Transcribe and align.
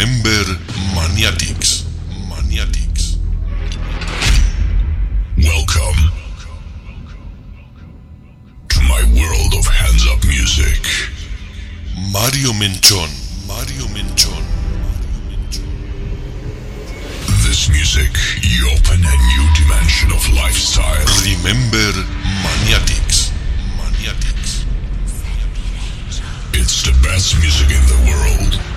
Remember 0.00 0.56
Maniatics. 0.94 1.84
Maniatics. 2.26 3.18
Welcome 5.36 6.00
to 8.70 8.80
my 8.88 9.02
world 9.12 9.52
of 9.58 9.66
hands 9.66 10.06
up 10.08 10.24
music. 10.24 10.80
Mario 12.10 12.52
Menchón. 12.56 13.10
Mario 13.46 13.84
Menchón. 13.92 14.42
This 17.44 17.68
music, 17.68 18.16
you 18.40 18.70
open 18.70 19.04
a 19.04 19.16
new 19.36 19.44
dimension 19.52 20.12
of 20.12 20.26
lifestyle. 20.32 21.04
Remember 21.28 21.92
Maniatics. 22.40 23.32
Maniatics. 23.76 24.64
It's 26.54 26.84
the 26.84 26.98
best 27.02 27.38
music 27.38 27.68
in 27.68 27.84
the 27.84 28.00
world. 28.08 28.69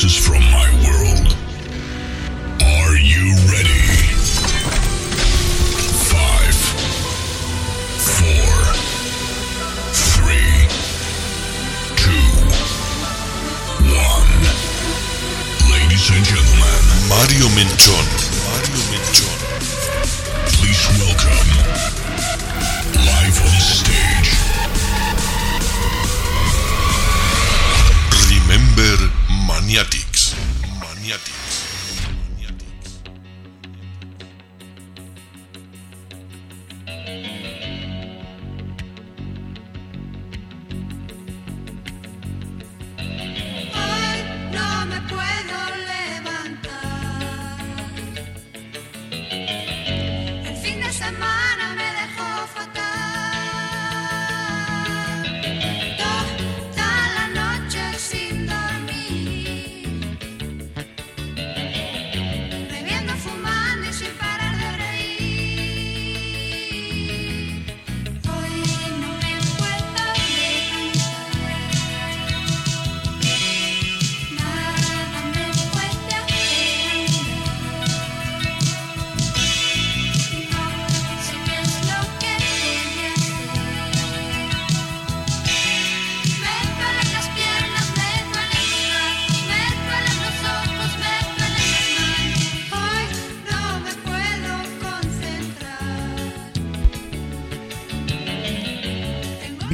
voices 0.00 0.16
from 0.16 0.57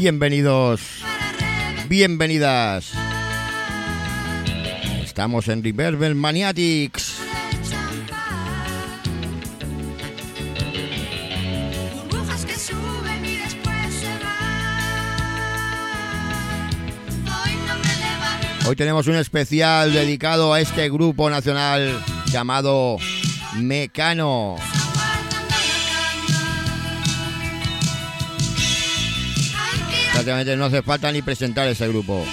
Bienvenidos, 0.04 0.82
bienvenidas. 1.88 2.92
Estamos 5.02 5.48
en 5.48 5.64
Reverber 5.64 6.14
Maniatics. 6.14 7.20
Hoy 18.66 18.76
tenemos 18.76 19.06
un 19.06 19.14
especial 19.14 19.94
dedicado 19.94 20.52
a 20.52 20.60
este 20.60 20.90
grupo 20.90 21.30
nacional 21.30 21.98
llamado 22.26 22.98
Mecano. 23.56 24.56
No 30.24 30.64
hace 30.64 30.82
falta 30.82 31.12
ni 31.12 31.20
presentar 31.20 31.68
ese 31.68 31.86
grupo. 31.86 32.24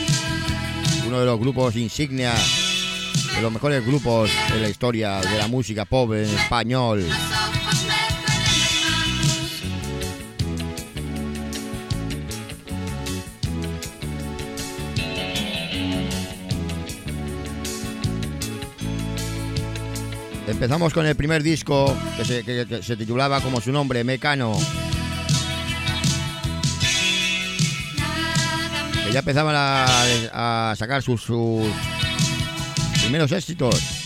Uno 1.05 1.19
de 1.19 1.25
los 1.25 1.37
grupos 1.37 1.75
insignia, 1.75 2.33
de 3.35 3.41
los 3.41 3.51
mejores 3.51 3.85
grupos 3.85 4.31
de 4.49 4.61
la 4.61 4.69
historia 4.69 5.19
de 5.19 5.37
la 5.37 5.49
música 5.49 5.83
pop 5.83 6.13
en 6.13 6.23
español. 6.23 7.05
Empezamos 20.47 20.93
con 20.93 21.05
el 21.05 21.15
primer 21.17 21.43
disco 21.43 21.93
que 22.15 22.81
se 22.81 22.95
titulaba 22.95 23.41
como 23.41 23.59
su 23.59 23.73
nombre, 23.73 24.05
Mecano. 24.05 24.57
Ya 29.11 29.19
empezaban 29.19 29.55
a, 29.57 30.73
sacar 30.77 31.01
sus, 31.01 31.21
sus 31.21 31.67
primeros 33.01 33.31
éxitos. 33.31 34.00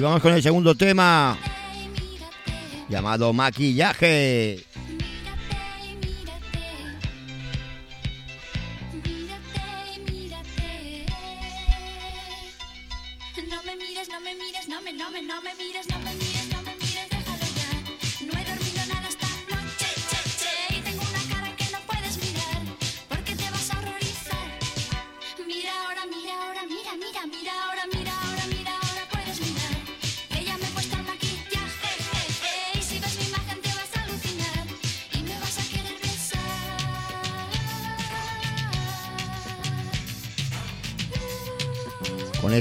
Y 0.00 0.02
vamos 0.02 0.22
con 0.22 0.32
el 0.32 0.42
segundo 0.42 0.74
tema 0.74 1.36
llamado 2.88 3.34
maquillaje. 3.34 4.64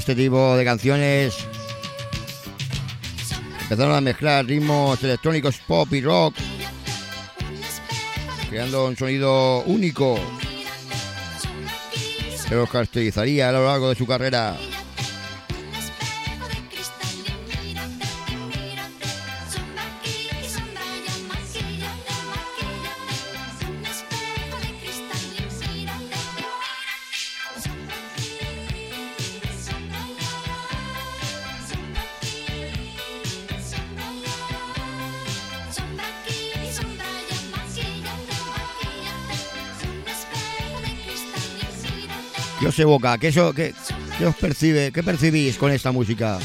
este 0.09 0.23
tipo 0.23 0.57
de 0.57 0.65
canciones 0.65 1.35
empezaron 3.61 3.95
a 3.95 4.01
mezclar 4.01 4.44
ritmos 4.44 5.03
electrónicos 5.03 5.59
pop 5.67 5.88
y 5.94 6.01
rock, 6.01 6.33
creando 8.50 8.88
un 8.88 8.97
sonido 8.97 9.61
único 9.65 10.19
que 12.47 12.56
los 12.56 12.67
caracterizaría 12.71 13.50
a 13.50 13.51
lo 13.51 13.67
largo 13.67 13.89
de 13.89 13.95
su 13.95 14.07
carrera. 14.07 14.57
os 42.80 42.84
evoca? 42.84 43.18
¿Qué, 43.18 43.28
eso, 43.28 43.54
qué, 43.54 43.74
os 44.26 44.36
percibe? 44.36 44.92
¿Qué 44.94 45.04
percibís 45.04 45.58
con 45.58 45.72
esta 45.72 45.92
música? 45.92 46.40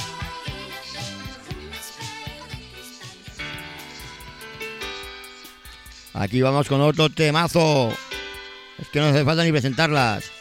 Aquí 6.12 6.42
vamos 6.42 6.68
con 6.68 6.80
otro 6.80 7.08
temazo. 7.08 7.92
Es 8.78 8.88
que 8.88 8.98
no 8.98 9.06
hace 9.06 9.24
falta 9.24 9.44
ni 9.44 9.52
presentarlas. 9.52 10.33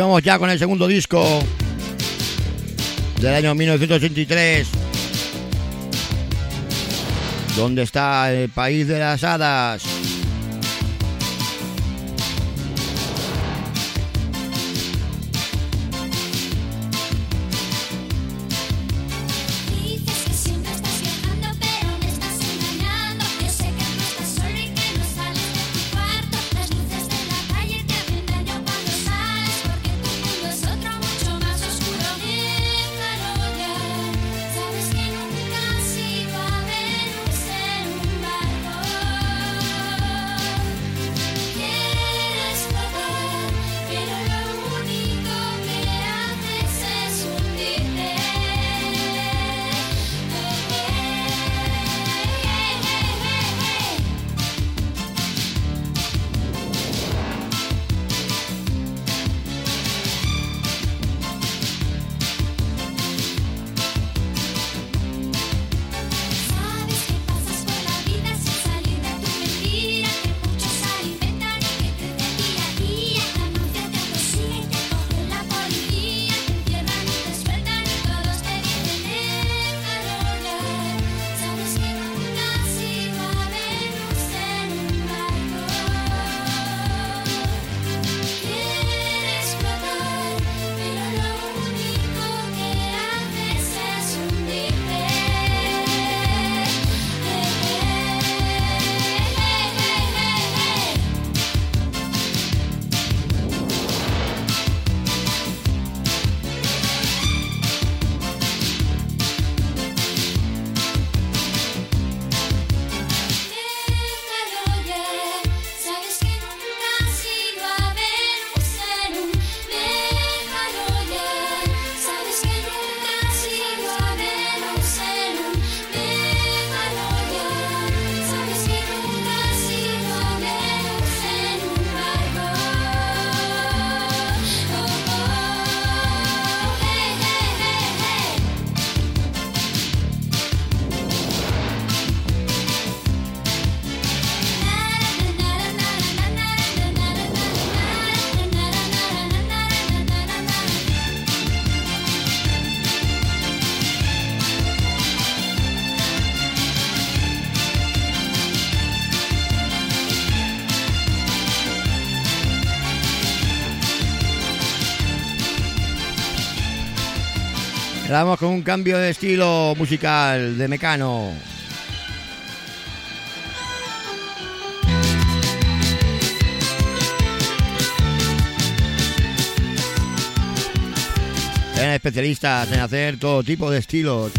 vamos 0.00 0.22
ya 0.22 0.38
con 0.38 0.48
el 0.48 0.58
segundo 0.58 0.86
disco 0.86 1.42
del 3.20 3.34
año 3.34 3.54
1983, 3.54 4.68
donde 7.56 7.82
está 7.82 8.32
el 8.32 8.48
país 8.48 8.88
de 8.88 8.98
las 8.98 9.22
hadas. 9.24 9.82
Vamos 168.10 168.40
con 168.40 168.48
un 168.48 168.62
cambio 168.62 168.98
de 168.98 169.10
estilo 169.10 169.72
musical 169.78 170.58
de 170.58 170.66
Mecano. 170.66 171.30
Eran 181.76 181.90
especialistas 181.92 182.72
en 182.72 182.80
hacer 182.80 183.16
todo 183.16 183.44
tipo 183.44 183.70
de 183.70 183.78
estilos. 183.78 184.32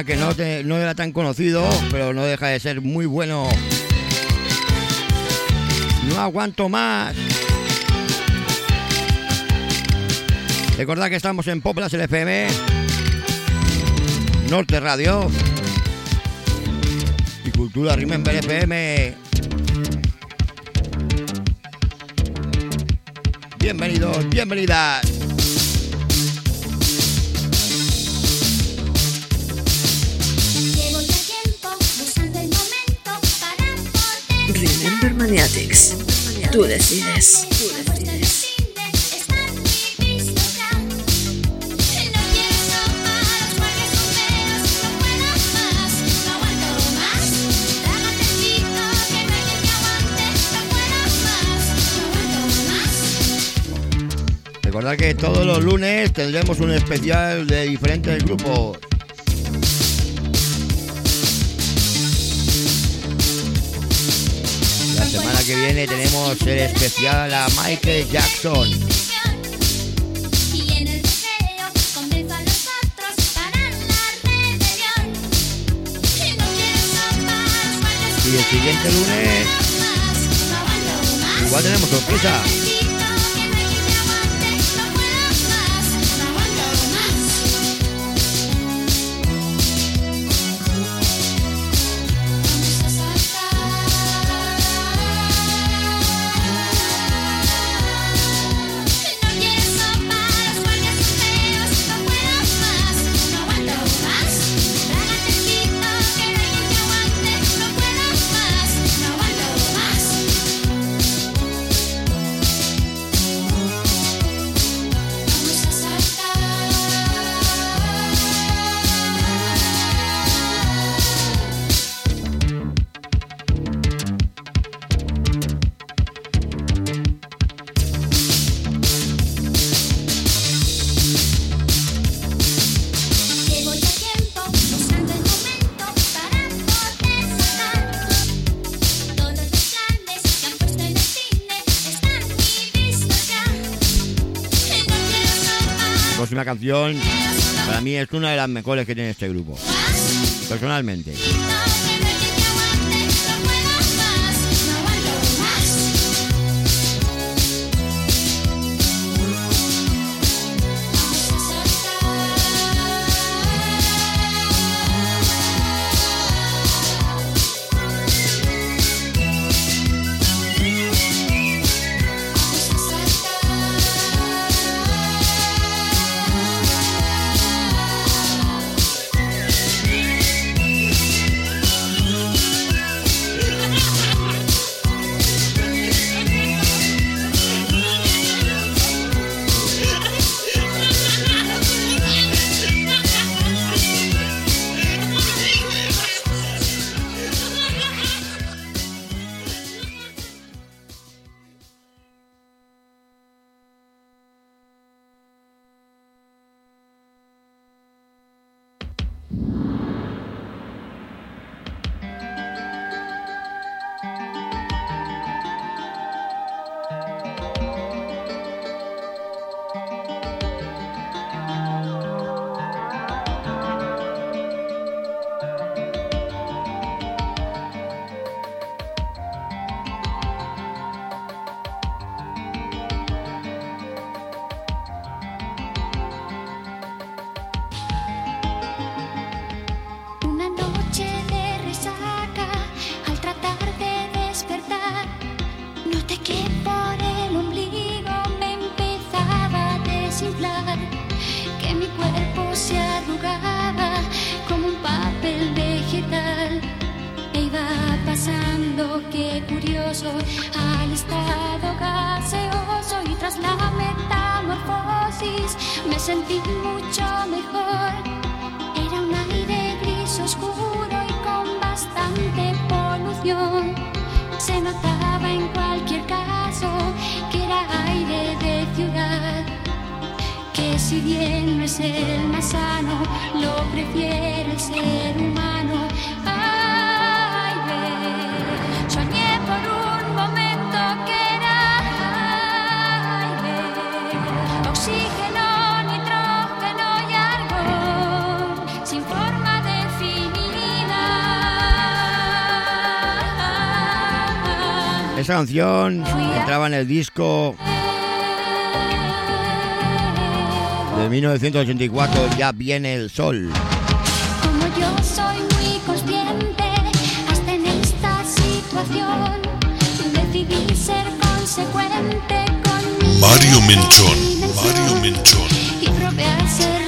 que 0.00 0.16
no, 0.16 0.34
te, 0.34 0.64
no 0.64 0.78
era 0.78 0.94
tan 0.94 1.12
conocido, 1.12 1.68
pero 1.90 2.14
no 2.14 2.24
deja 2.24 2.48
de 2.48 2.58
ser 2.58 2.80
muy 2.80 3.04
bueno. 3.04 3.46
No 6.08 6.18
aguanto 6.18 6.68
más. 6.68 7.14
Recordad 10.78 11.10
que 11.10 11.16
estamos 11.16 11.46
en 11.46 11.60
Poplas 11.60 11.92
LFM, 11.92 12.46
Norte 14.50 14.80
Radio 14.80 15.30
y 17.44 17.50
Cultura 17.50 17.94
Remember 17.94 18.34
FM. 18.34 19.14
Bienvenidos, 23.58 24.28
bienvenidas. 24.30 25.11
Cyber 35.02 35.16
Tú 36.52 36.62
decides. 36.62 37.48
Tú 37.50 37.66
decides. 37.74 38.46
Recordad 54.62 54.96
que 54.96 55.14
todos 55.16 55.44
los 55.44 55.64
lunes 55.64 56.12
tendremos 56.12 56.60
un 56.60 56.70
especial 56.70 57.48
de 57.48 57.64
diferentes 57.64 58.22
grupos 58.24 58.78
tenemos 65.86 66.40
el 66.42 66.58
especial 66.58 67.32
a 67.32 67.48
Michael 67.64 68.08
Jackson. 68.10 68.68
Y 78.24 78.36
el 78.36 78.44
siguiente 78.44 78.92
lunes 78.92 79.46
igual 81.46 81.62
tenemos 81.62 81.88
sorpresa. 81.90 82.71
para 147.66 147.80
mí 147.80 147.94
es 147.94 148.10
una 148.12 148.30
de 148.30 148.36
las 148.36 148.48
mejores 148.48 148.86
que 148.86 148.94
tiene 148.94 149.10
este 149.10 149.28
grupo, 149.28 149.58
personalmente. 150.48 151.14
Canción 305.42 306.04
entraba 306.36 306.68
en 306.68 306.74
el 306.74 306.86
disco 306.86 307.56
de 310.96 311.08
1984, 311.08 312.28
Ya 312.38 312.52
viene 312.52 312.94
el 312.94 313.10
sol. 313.10 313.50
Como 314.40 314.66
yo 314.78 314.88
soy 315.02 315.38
muy 315.56 315.80
consciente, 315.84 316.62
hasta 317.28 317.54
en 317.54 317.66
esta 317.66 318.22
situación, 318.24 319.42
decidí 320.12 320.76
ser 320.76 321.06
consecuente 321.18 322.44
con 322.62 323.08
mi 323.08 323.18
Mario 323.20 323.60
Menchón, 323.62 324.18
Mario 324.54 324.94
Menchón. 325.00 325.48
Y 325.80 325.88
probé 325.88 326.24
a 326.24 326.48
ser 326.48 326.81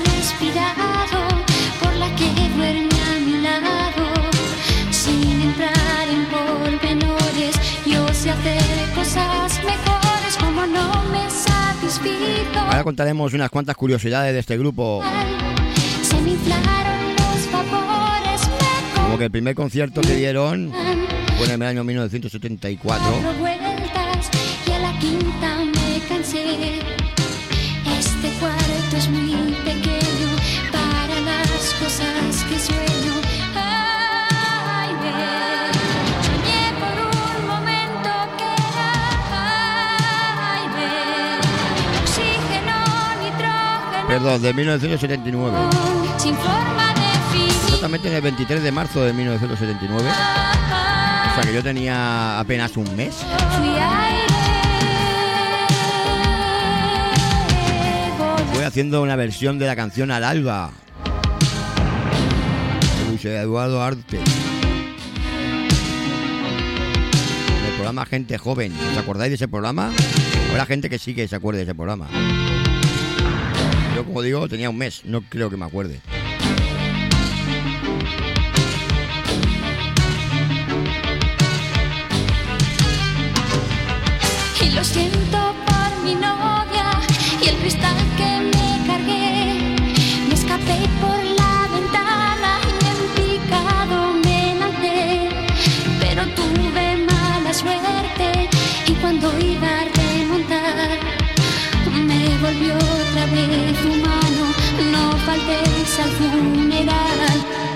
Ahora 12.75 12.83
contaremos 12.83 13.33
unas 13.33 13.51
cuantas 13.51 13.77
curiosidades 13.77 14.33
de 14.33 14.41
este 14.41 14.59
grupo. 14.59 15.01
Como 18.97 19.17
que 19.17 19.25
el 19.27 19.31
primer 19.31 19.55
concierto 19.55 20.01
que 20.01 20.17
dieron 20.17 20.73
fue 21.39 21.47
en 21.47 21.53
el 21.53 21.69
año 21.69 21.85
1974. 21.85 22.83
cuatro 22.83 23.33
vueltas 23.39 24.29
y 24.67 24.73
a 24.73 24.79
la 24.81 24.99
quinta 24.99 25.65
me 25.67 26.01
cansé. 26.09 26.81
Este 27.97 28.29
cuarto 28.41 28.97
es 28.97 29.09
muy 29.09 29.44
Perdón, 44.15 44.43
de 44.43 44.55
1979. 44.55 45.59
Sin 46.19 46.37
forma 46.37 46.95
definida. 46.95 47.53
Exactamente 47.65 48.07
en 48.07 48.15
el 48.15 48.23
23 48.23 48.63
de 48.63 48.71
marzo 48.71 49.03
de 49.03 49.13
1979. 49.13 50.09
O 50.09 51.35
sea 51.35 51.43
que 51.43 51.53
yo 51.53 51.61
tenía 51.65 52.39
apenas 52.39 52.77
un 52.77 52.95
mes. 52.95 53.17
Fue 58.53 58.65
haciendo 58.65 59.03
una 59.03 59.17
versión 59.17 59.59
de 59.59 59.67
la 59.67 59.75
canción 59.75 60.13
Al 60.13 60.23
Alba. 60.23 60.71
de 63.01 63.09
Luis 63.09 63.25
Eduardo 63.25 63.83
Arte. 63.83 64.21
El 67.67 67.73
programa 67.75 68.07
Gente 68.07 68.39
Joven. 68.39 68.73
¿Os 68.93 68.99
acordáis 68.99 69.31
de 69.33 69.35
ese 69.35 69.49
programa? 69.49 69.91
Habrá 70.53 70.67
gente 70.67 70.89
que 70.89 71.01
sí 71.01 71.17
que 71.17 71.27
se 71.27 71.35
acuerde 71.35 71.59
de 71.59 71.65
ese 71.65 71.75
programa. 71.75 72.07
Yo, 73.95 74.05
como 74.05 74.23
digo, 74.23 74.49
tenía 74.49 74.71
un 74.71 74.77
mes. 74.77 75.03
No 75.05 75.23
creo 75.23 75.51
que 75.51 75.57
me 75.57 75.67
acuerde. 75.67 76.01
Y 84.61 84.71
lo 84.71 84.83
siento 84.83 85.14
volvió 102.55 102.75
otra 102.77 103.27
vez 103.27 103.83
tu 103.83 103.89
mano. 103.89 104.53
No 104.93 105.19
faltéis 105.19 105.99
al 105.99 106.11
funeral. 106.11 107.74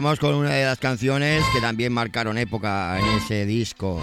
Quedamos 0.00 0.18
con 0.18 0.34
una 0.34 0.54
de 0.54 0.64
las 0.64 0.78
canciones 0.78 1.44
que 1.52 1.60
también 1.60 1.92
marcaron 1.92 2.38
época 2.38 2.98
en 2.98 3.04
ese 3.18 3.44
disco. 3.44 4.00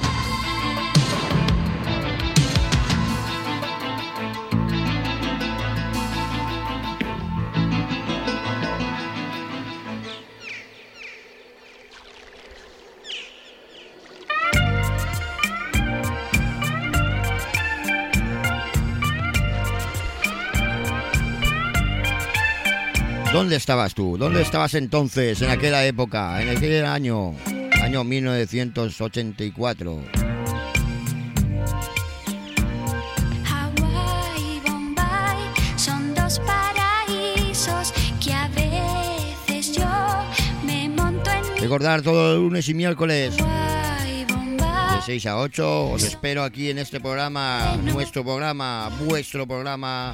¿Dónde 23.47 23.55
estabas 23.55 23.95
tú? 23.95 24.17
¿Dónde 24.17 24.41
estabas 24.41 24.73
entonces, 24.73 25.41
en 25.41 25.49
aquella 25.49 25.86
época, 25.86 26.41
en 26.41 26.49
aquel 26.49 26.83
año, 26.83 27.33
año 27.81 28.03
1984? 28.03 30.01
Hawái 33.45 34.41
y 34.41 34.60
Bombay 34.69 35.38
son 35.77 36.13
dos 36.13 36.41
paraísos 36.41 37.93
que 38.21 38.33
a 38.33 38.49
veces 38.49 39.71
yo 39.73 39.88
me 40.65 40.89
monto 40.89 41.31
en 41.31 41.62
Recordar 41.62 42.01
todo 42.01 42.33
el 42.33 42.41
lunes 42.41 42.67
y 42.67 42.73
miércoles 42.73 43.38
de 43.38 44.25
Bombay. 44.27 45.01
6 45.05 45.25
a 45.25 45.38
8. 45.38 45.91
Os 45.91 46.03
espero 46.03 46.43
aquí 46.43 46.69
en 46.69 46.79
este 46.79 46.99
programa, 46.99 47.77
nuestro 47.81 48.25
programa, 48.25 48.89
vuestro 49.05 49.47
programa, 49.47 50.13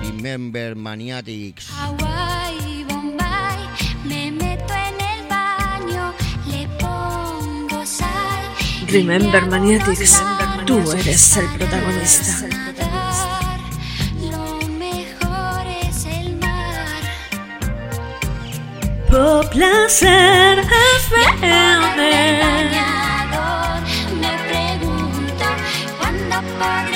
Remember 0.00 0.76
Maniatics. 0.76 1.72
Remember 8.96 9.44
Maniatics, 9.46 10.22
tú 10.64 10.80
eres 10.92 11.36
el 11.36 11.46
protagonista. 11.58 12.48
Lo 14.22 14.66
mejor 14.78 15.66
es 15.86 16.06
el 16.06 16.34
mar. 16.36 17.02
Por 19.10 19.50
placer 19.50 20.64
bañador 22.40 23.82
me 24.18 24.32
pregunto 24.48 25.44
cuándo 25.98 26.36
podré 26.58 26.95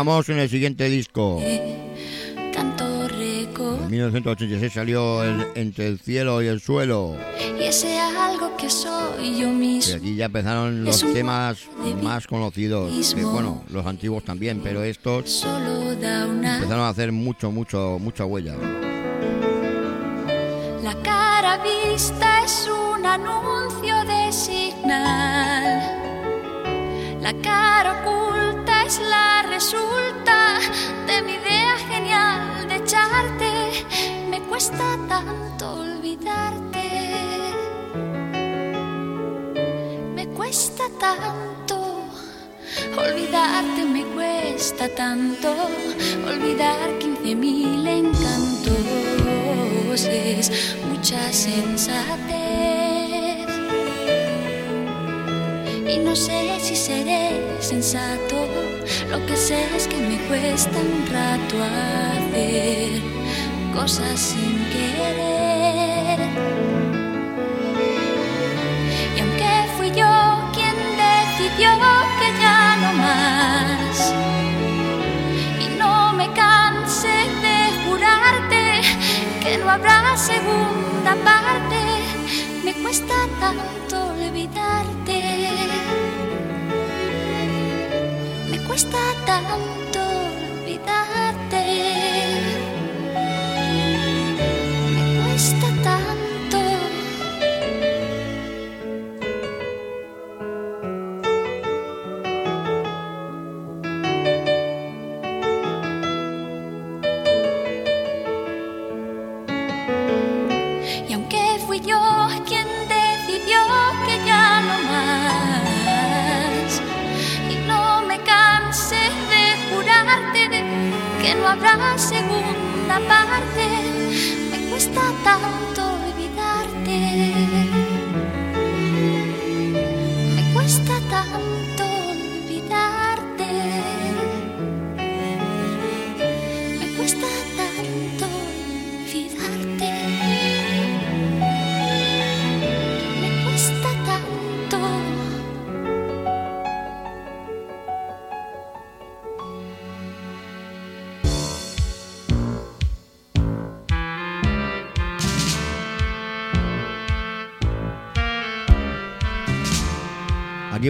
Y 0.00 0.02
vamos 0.02 0.28
en 0.30 0.38
el 0.38 0.48
siguiente 0.48 0.88
disco. 0.88 1.42
Tanto 2.54 3.06
En 3.06 3.90
1986 3.90 4.72
salió 4.72 5.22
el 5.22 5.46
Entre 5.54 5.88
el 5.88 6.00
cielo 6.00 6.40
y 6.40 6.46
el 6.46 6.58
suelo. 6.62 7.16
y 7.60 7.64
ese 7.64 7.98
algo 7.98 8.56
que 8.56 8.70
soy 8.70 9.36
yo 9.38 9.48
Y 9.48 9.52
mismo. 9.52 9.96
aquí 9.96 10.16
ya 10.16 10.24
empezaron 10.24 10.84
los 10.86 11.00
temas 11.00 11.58
más 12.02 12.26
conocidos. 12.26 12.90
Que, 13.14 13.22
bueno, 13.26 13.62
los 13.68 13.84
antiguos 13.84 14.24
también, 14.24 14.62
pero 14.64 14.82
estos 14.82 15.28
Solo 15.30 15.94
da 15.96 16.24
una. 16.26 16.56
empezaron 16.56 16.84
a 16.84 16.88
hacer 16.88 17.12
mucho, 17.12 17.50
mucho, 17.50 17.98
mucha 18.00 18.24
huella. 18.24 18.54
La 20.82 20.94
cara 21.02 21.58
vista 21.62 22.42
es 22.46 22.66
un 22.68 23.04
anuncio 23.04 23.96
de 24.06 24.32
signal. 24.32 25.82
La 27.20 27.34
cara 27.42 28.00
oculta 28.02 28.39
tanto 44.88 45.54
olvidar 46.26 46.88
15.000 46.98 47.86
encantos. 47.86 48.70
Es 50.04 50.76
mucha 50.88 51.32
sensatez. 51.32 52.30
Y 55.86 55.98
no 55.98 56.16
sé 56.16 56.58
si 56.60 56.76
seré 56.76 57.30
sensato. 57.60 58.46
Lo 59.10 59.24
que 59.26 59.36
sé 59.36 59.66
es 59.76 59.86
que 59.86 59.96
me 59.96 60.16
cuesta 60.28 60.78
un 60.78 61.06
rato 61.12 61.56
hacer 61.62 63.02
cosas 63.74 64.18
sin 64.18 64.56
querer. 64.72 65.29
Segunda 80.20 81.16
parte, 81.24 81.80
me 82.62 82.74
cuesta 82.82 83.14
tanto 83.40 84.08
olvidarte. 84.12 85.18
Me 88.50 88.58
cuesta 88.66 88.98
tanto 89.24 89.69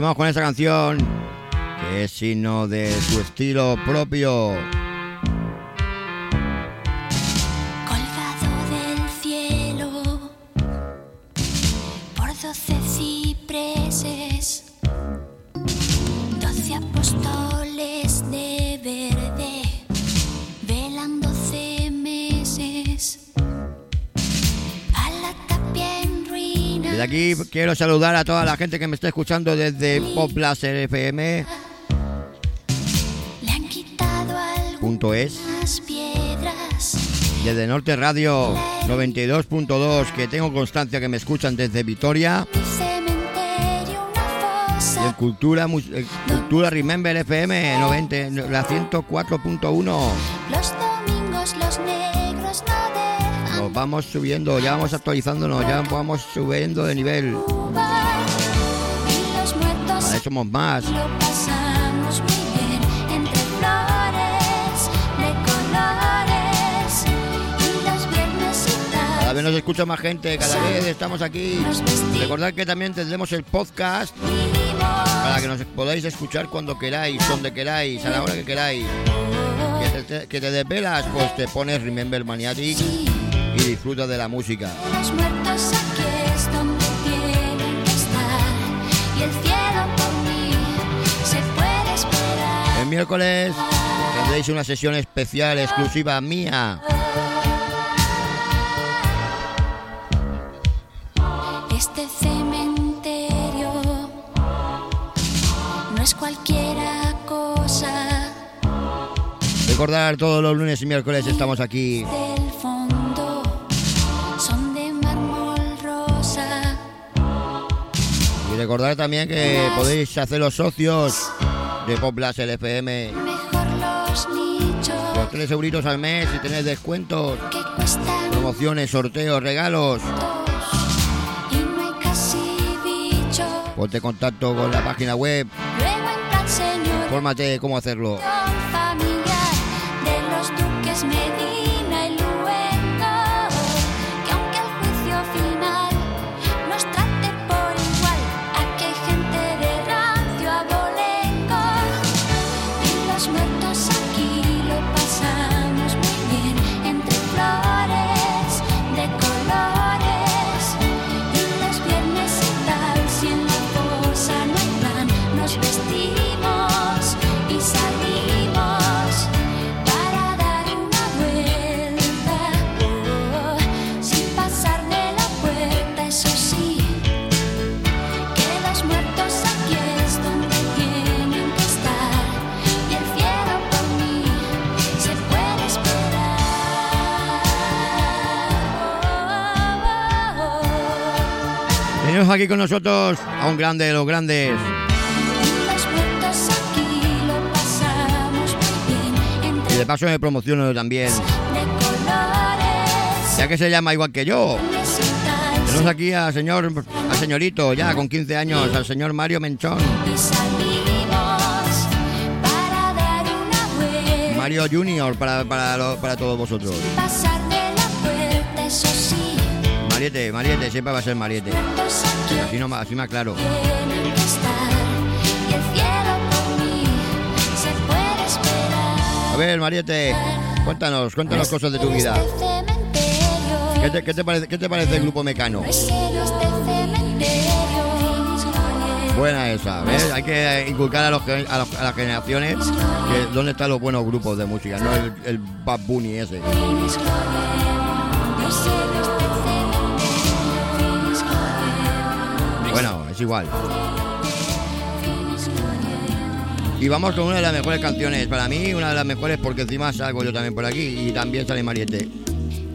Vamos 0.00 0.16
con 0.16 0.28
esa 0.28 0.40
canción 0.40 0.96
que 1.80 2.04
es 2.04 2.10
signo 2.10 2.66
de 2.66 2.90
su 2.90 3.20
estilo 3.20 3.76
propio. 3.84 4.79
Quiero 27.50 27.74
saludar 27.74 28.14
a 28.14 28.24
toda 28.24 28.44
la 28.44 28.56
gente 28.56 28.78
que 28.78 28.86
me 28.86 28.94
está 28.94 29.08
escuchando 29.08 29.56
desde 29.56 30.00
Pop 30.14 30.30
Láser 30.36 30.76
FM.es. 30.76 31.46
Le 33.42 33.50
han 33.50 33.68
quitado 33.68 34.38
algunas 34.38 35.80
piedras. 35.86 36.96
Desde 37.44 37.66
Norte 37.66 37.96
Radio 37.96 38.54
92.2, 38.86 40.12
que 40.12 40.28
tengo 40.28 40.52
constancia 40.52 41.00
que 41.00 41.08
me 41.08 41.16
escuchan 41.16 41.56
desde 41.56 41.82
Vitoria. 41.82 42.46
En 45.06 45.12
Cultura, 45.14 45.66
Cultura 46.28 46.70
Remember 46.70 47.16
FM 47.16 47.78
90, 47.78 48.16
la 48.50 48.66
104.1. 48.66 50.89
vamos 53.80 54.04
subiendo, 54.04 54.58
ya 54.58 54.72
vamos 54.72 54.92
actualizándonos, 54.92 55.62
ya 55.62 55.80
vamos 55.80 56.20
subiendo 56.34 56.84
de 56.84 56.94
nivel. 56.94 57.34
vez 60.12 60.22
somos 60.22 60.46
más. 60.46 60.84
Cada 69.18 69.32
vez 69.32 69.44
nos 69.44 69.54
escucha 69.54 69.86
más 69.86 69.98
gente, 69.98 70.36
cada 70.36 70.60
vez 70.60 70.84
estamos 70.84 71.22
aquí. 71.22 71.64
Recordad 72.18 72.52
que 72.52 72.66
también 72.66 72.92
tendremos 72.92 73.32
el 73.32 73.44
podcast 73.44 74.14
para 74.78 75.40
que 75.40 75.48
nos 75.48 75.64
podáis 75.64 76.04
escuchar 76.04 76.48
cuando 76.48 76.78
queráis, 76.78 77.26
donde 77.30 77.50
queráis, 77.54 78.04
a 78.04 78.10
la 78.10 78.22
hora 78.22 78.34
que 78.34 78.44
queráis. 78.44 78.84
Que 79.80 80.02
te, 80.02 80.26
que 80.26 80.38
te 80.38 80.50
desvelas, 80.50 81.06
pues 81.14 81.34
te 81.34 81.48
pones 81.48 81.82
Remember 81.82 82.22
Maniatic 82.26 82.76
y 83.60 83.68
disfrutas 83.70 84.08
de 84.08 84.16
la 84.16 84.28
música. 84.28 84.72
Los 84.92 85.12
muertos 85.12 85.72
aquí 85.72 86.02
es 86.34 86.52
donde 86.52 86.84
tienen 87.04 87.84
que 87.84 87.90
estar. 87.90 88.40
Y 89.18 89.22
el 89.22 89.30
cielo 89.30 89.86
por 89.96 90.12
mí 90.24 90.52
se 91.24 91.38
puede 91.54 91.94
esperar. 91.94 92.80
El 92.80 92.86
miércoles 92.86 93.54
tendréis 94.18 94.48
una 94.48 94.64
sesión 94.64 94.94
especial 94.94 95.58
exclusiva 95.58 96.20
mía. 96.20 96.80
Este 101.76 102.06
cementerio 102.08 103.72
no 105.96 106.02
es 106.02 106.14
cualquiera 106.14 107.16
cosa 107.26 108.30
Recordar 109.80 110.18
todos 110.18 110.42
los 110.42 110.54
lunes 110.54 110.82
y 110.82 110.86
miércoles 110.86 111.26
estamos 111.26 111.58
aquí. 111.58 112.04
Y 118.60 118.62
recordar 118.62 118.94
también 118.94 119.26
que 119.26 119.70
podéis 119.74 120.18
haceros 120.18 120.54
socios 120.54 121.30
de 121.86 121.96
Pop 121.96 122.18
Láser 122.18 122.46
FM. 122.50 123.10
Mejor 123.12 123.66
los 123.80 124.28
nichos 124.28 124.96
Por 125.14 125.28
3 125.30 125.50
euritos 125.52 125.86
al 125.86 125.96
mes 125.96 126.28
y 126.36 126.38
tenéis 126.40 126.66
descuentos, 126.66 127.38
promociones, 128.30 128.90
sorteos, 128.90 129.42
regalos. 129.42 130.02
Ponte 133.76 133.96
en 133.96 134.02
contacto 134.02 134.54
con 134.54 134.70
la 134.70 134.84
página 134.84 135.14
web, 135.14 135.46
fórmate 137.08 137.58
cómo 137.60 137.78
hacerlo. 137.78 138.18
Tenemos 192.20 192.36
aquí 192.36 192.48
con 192.48 192.58
nosotros 192.58 193.18
a 193.18 193.46
un 193.46 193.56
grande 193.56 193.86
de 193.86 193.94
los 193.94 194.06
grandes. 194.06 194.52
Y 199.70 199.74
de 199.74 199.86
paso 199.86 200.04
me 200.04 200.20
promociono 200.20 200.74
también. 200.74 201.10
Ya 203.38 203.48
que 203.48 203.56
se 203.56 203.70
llama 203.70 203.94
igual 203.94 204.12
que 204.12 204.26
yo. 204.26 204.58
Tenemos 205.64 205.86
aquí 205.86 206.12
al 206.12 206.34
señor, 206.34 206.70
al 207.10 207.16
señorito, 207.16 207.72
ya 207.72 207.94
con 207.94 208.06
15 208.06 208.36
años, 208.36 208.74
al 208.74 208.84
señor 208.84 209.14
Mario 209.14 209.40
Menchón. 209.40 209.78
Mario 214.36 214.66
Junior 214.70 215.16
para, 215.16 215.42
para, 215.46 215.96
para 215.96 216.16
todos 216.18 216.36
vosotros. 216.36 216.74
Mariete, 220.00 220.32
Mariete, 220.32 220.70
siempre 220.70 220.94
va 220.94 221.00
a 221.00 221.02
ser 221.02 221.14
Mariete. 221.14 221.50
Así, 222.46 222.58
no, 222.58 222.74
así 222.74 222.94
más 222.94 223.06
claro. 223.06 223.36
A 229.30 229.36
ver, 229.36 229.60
Mariete, 229.60 230.16
cuéntanos, 230.64 231.14
cuéntanos 231.14 231.50
cosas 231.50 231.70
de 231.72 231.78
tu 231.78 231.90
vida. 231.90 232.18
¿Qué 233.82 234.14
te, 234.14 234.24
parece, 234.24 234.48
qué 234.48 234.56
te 234.56 234.70
parece 234.70 234.96
el 234.96 235.02
grupo 235.02 235.22
Mecano? 235.22 235.64
Buena 239.18 239.50
esa, 239.50 239.82
¿ves? 239.82 240.10
Hay 240.14 240.22
que 240.22 240.66
inculcar 240.66 241.04
a, 241.04 241.10
los, 241.10 241.20
a, 241.28 241.58
las 241.58 241.94
generaciones 241.94 242.56
dónde 243.34 243.50
están 243.50 243.68
los 243.68 243.78
buenos 243.78 244.06
grupos 244.06 244.38
de 244.38 244.46
música, 244.46 244.78
no 244.78 244.94
el, 244.94 245.12
el 245.26 245.38
Bad 245.38 245.80
Bunny 245.86 246.16
ese. 246.20 246.40
Igual. 253.20 253.46
Y 256.80 256.88
vamos 256.88 257.14
con 257.14 257.24
una 257.24 257.36
de 257.36 257.42
las 257.42 257.52
mejores 257.52 257.80
canciones. 257.80 258.26
Para 258.26 258.48
mí, 258.48 258.72
una 258.72 258.88
de 258.88 258.94
las 258.94 259.04
mejores 259.04 259.38
porque 259.38 259.62
encima 259.62 259.92
salgo 259.92 260.24
yo 260.24 260.32
también 260.32 260.54
por 260.54 260.64
aquí 260.64 261.08
y 261.08 261.12
también 261.12 261.46
sale 261.46 261.62
Mariette. 261.62 262.08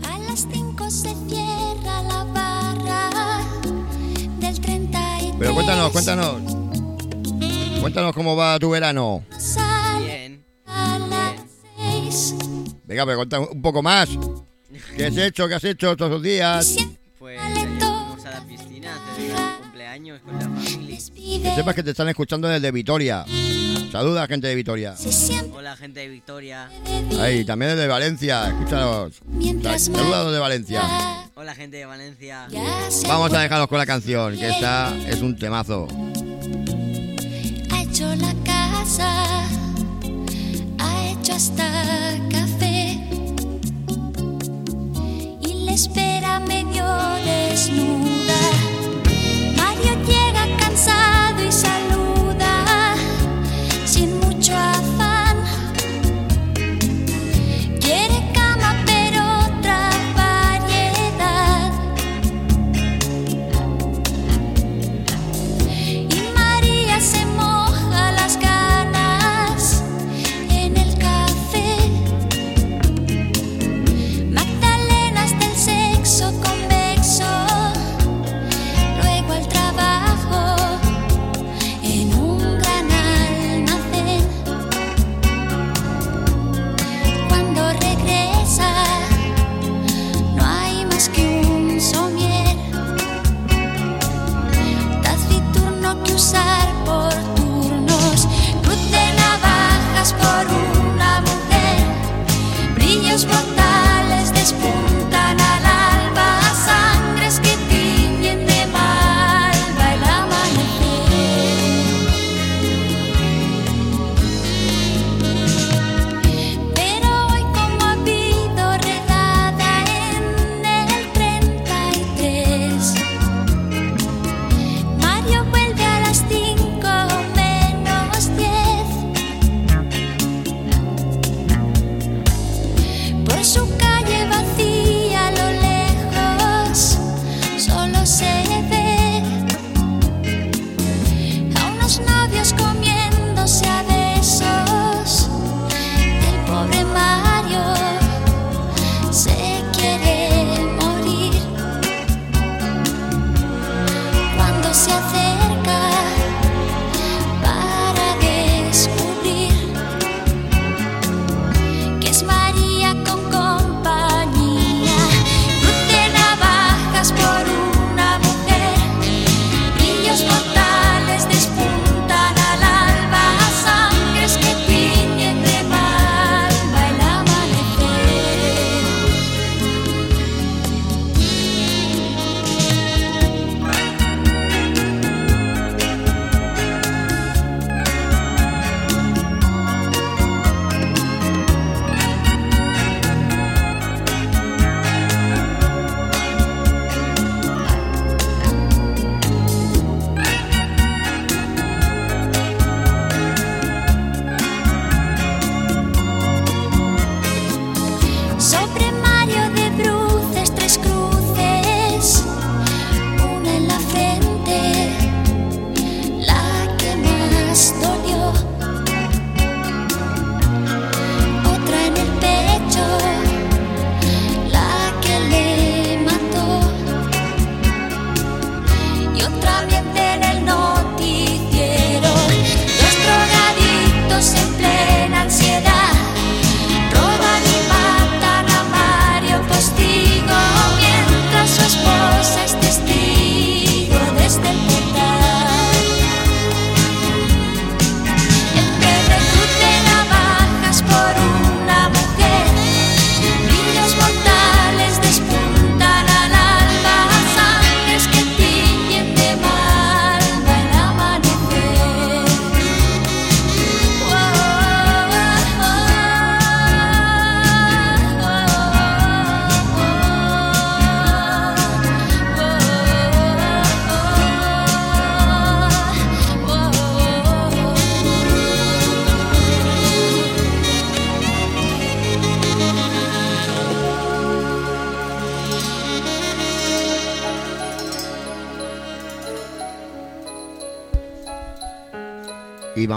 A 0.03 0.19
las 0.19 0.47
5 0.51 0.91
se 0.91 1.15
cierra 1.27 2.03
la 2.03 2.23
barra 2.25 3.41
del 4.39 4.61
33. 4.61 5.33
Pero 5.39 5.53
cuéntanos, 5.55 5.91
cuéntanos. 5.91 6.41
Cuéntanos 7.81 8.13
cómo 8.13 8.35
va 8.35 8.59
tu 8.59 8.69
verano. 8.69 9.23
Bien. 9.99 10.45
a 10.67 10.99
las 10.99 11.41
6. 11.77 12.35
Venga, 12.83 13.05
pero 13.05 13.17
cuéntanos 13.17 13.49
un 13.49 13.61
poco 13.63 13.81
más. 13.81 14.07
¿Qué 14.95 15.05
has 15.07 15.17
hecho? 15.17 15.47
¿Qué 15.47 15.55
has 15.55 15.63
hecho 15.63 15.91
estos 15.91 16.09
dos 16.11 16.21
días? 16.21 16.75
El 20.15 20.21
cumpleaños 20.21 20.21
con 20.21 20.39
la 20.39 20.71
familia. 20.71 20.97
Que 21.43 21.55
sepas 21.55 21.75
que 21.75 21.83
te 21.83 21.91
están 21.91 22.09
escuchando 22.09 22.47
desde 22.47 22.71
Vitoria. 22.71 23.25
Saluda, 23.91 24.27
gente 24.27 24.47
de 24.47 24.55
Vitoria. 24.55 24.95
Hola 25.53 25.75
gente 25.77 25.99
de 26.01 26.07
Victoria. 26.09 26.69
de 26.85 27.15
día 27.15 27.23
Ahí, 27.23 27.45
también 27.45 27.71
desde 27.75 27.87
Valencia. 27.87 28.47
Escúchanos. 28.49 29.13
mientras 29.27 29.85
Saluda 29.85 30.25
desde 30.25 30.39
Valencia. 30.39 30.81
Hola 31.35 31.55
gente 31.55 31.77
de 31.77 31.85
Valencia. 31.85 32.47
Vamos 33.07 33.33
a 33.33 33.39
dejaros 33.39 33.67
con 33.67 33.77
la 33.77 33.85
canción, 33.85 34.35
que 34.37 34.49
esta 34.49 34.95
es 35.07 35.21
un 35.21 35.37
temazo. 35.37 35.87
ha 37.71 37.81
hecho 37.81 38.13
la 38.15 38.33
casa, 38.43 39.45
ha 40.79 41.07
hecho 41.09 41.33
hasta 41.33 42.17
café 42.29 42.99
y 45.41 45.65
le 45.65 45.73
espera 45.73 46.39
medio 46.41 46.85
desnuda. 47.23 48.44
Llega 50.07 50.57
cansado 50.57 51.43
y 51.43 51.51
saluda 51.51 51.94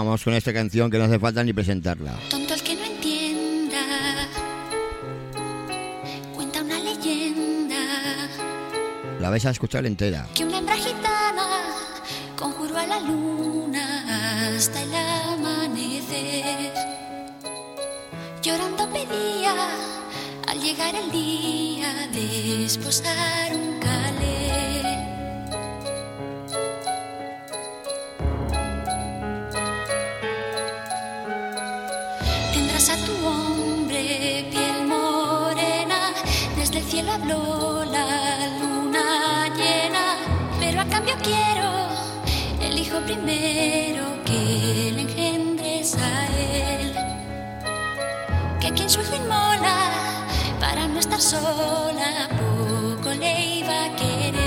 vamos 0.05 0.23
con 0.23 0.33
esta 0.33 0.53
canción 0.53 0.89
que 0.89 0.97
no 0.97 1.05
hace 1.05 1.19
falta 1.19 1.43
ni 1.43 1.53
presentarla. 1.53 2.17
Tonto 2.29 2.53
el 2.53 2.61
que 2.61 2.75
no 2.75 2.85
entienda, 2.85 3.79
cuenta 6.33 6.61
una 6.61 6.79
leyenda. 6.79 7.75
La 9.19 9.29
vais 9.29 9.45
a 9.45 9.49
escuchar 9.49 9.85
entera. 9.85 10.27
la 37.37 38.47
luna 38.59 39.47
llena, 39.55 40.15
pero 40.59 40.81
a 40.81 40.85
cambio 40.85 41.15
quiero 41.21 41.69
el 42.61 42.79
hijo 42.79 42.99
primero 43.01 44.03
que 44.25 44.91
le 44.95 45.01
engendres 45.01 45.95
a 45.95 46.27
él. 46.37 46.95
Que 48.59 48.71
quien 48.71 48.89
su 48.89 49.01
hijo 49.01 49.15
inmola 49.15 49.91
para 50.59 50.87
no 50.87 50.99
estar 50.99 51.21
sola, 51.21 52.29
poco 52.39 53.13
le 53.13 53.57
iba 53.57 53.85
a 53.85 53.95
querer. 53.95 54.38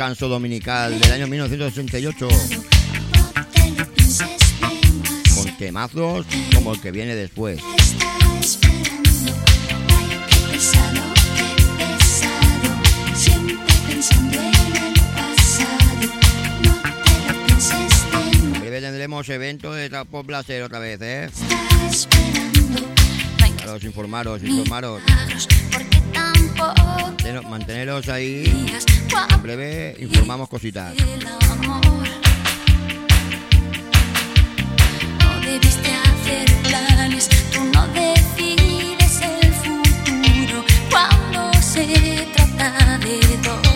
Descanso 0.00 0.28
Dominical, 0.28 0.98
del 0.98 1.12
año 1.12 1.26
1968, 1.26 2.26
No 2.26 3.46
te 3.52 3.70
lo 3.72 3.86
pienses 3.92 4.26
demasiado. 4.58 5.34
con 5.34 5.56
temazos 5.58 6.26
como 6.54 6.72
el 6.72 6.80
que 6.80 6.90
viene 6.90 7.14
después. 7.14 7.60
En 18.32 18.60
breve 18.60 18.80
tendremos 18.80 19.28
evento 19.28 19.74
de 19.74 19.90
Trapo 19.90 20.22
Blaster 20.22 20.62
otra 20.62 20.78
vez, 20.78 20.98
¿eh? 21.02 21.28
Informaros, 23.84 24.42
informaros. 24.42 25.00
milagros, 25.06 25.48
porque 25.72 26.00
tampoco 26.12 27.12
Teneros- 27.16 27.48
Manteneros 27.48 28.08
ahí. 28.08 28.44
En 29.34 29.42
breve 29.42 29.96
informamos 30.00 30.48
cositas. 30.48 30.94
No 35.18 35.40
debiste 35.40 35.90
hacer 35.92 36.46
planes, 36.62 37.28
tú 37.52 37.64
no 37.72 37.86
decides 37.88 39.20
el 39.22 39.52
futuro 39.54 40.64
cuando 40.90 41.52
se 41.62 42.26
trata 42.34 42.98
de 42.98 43.20
dos. 43.44 43.69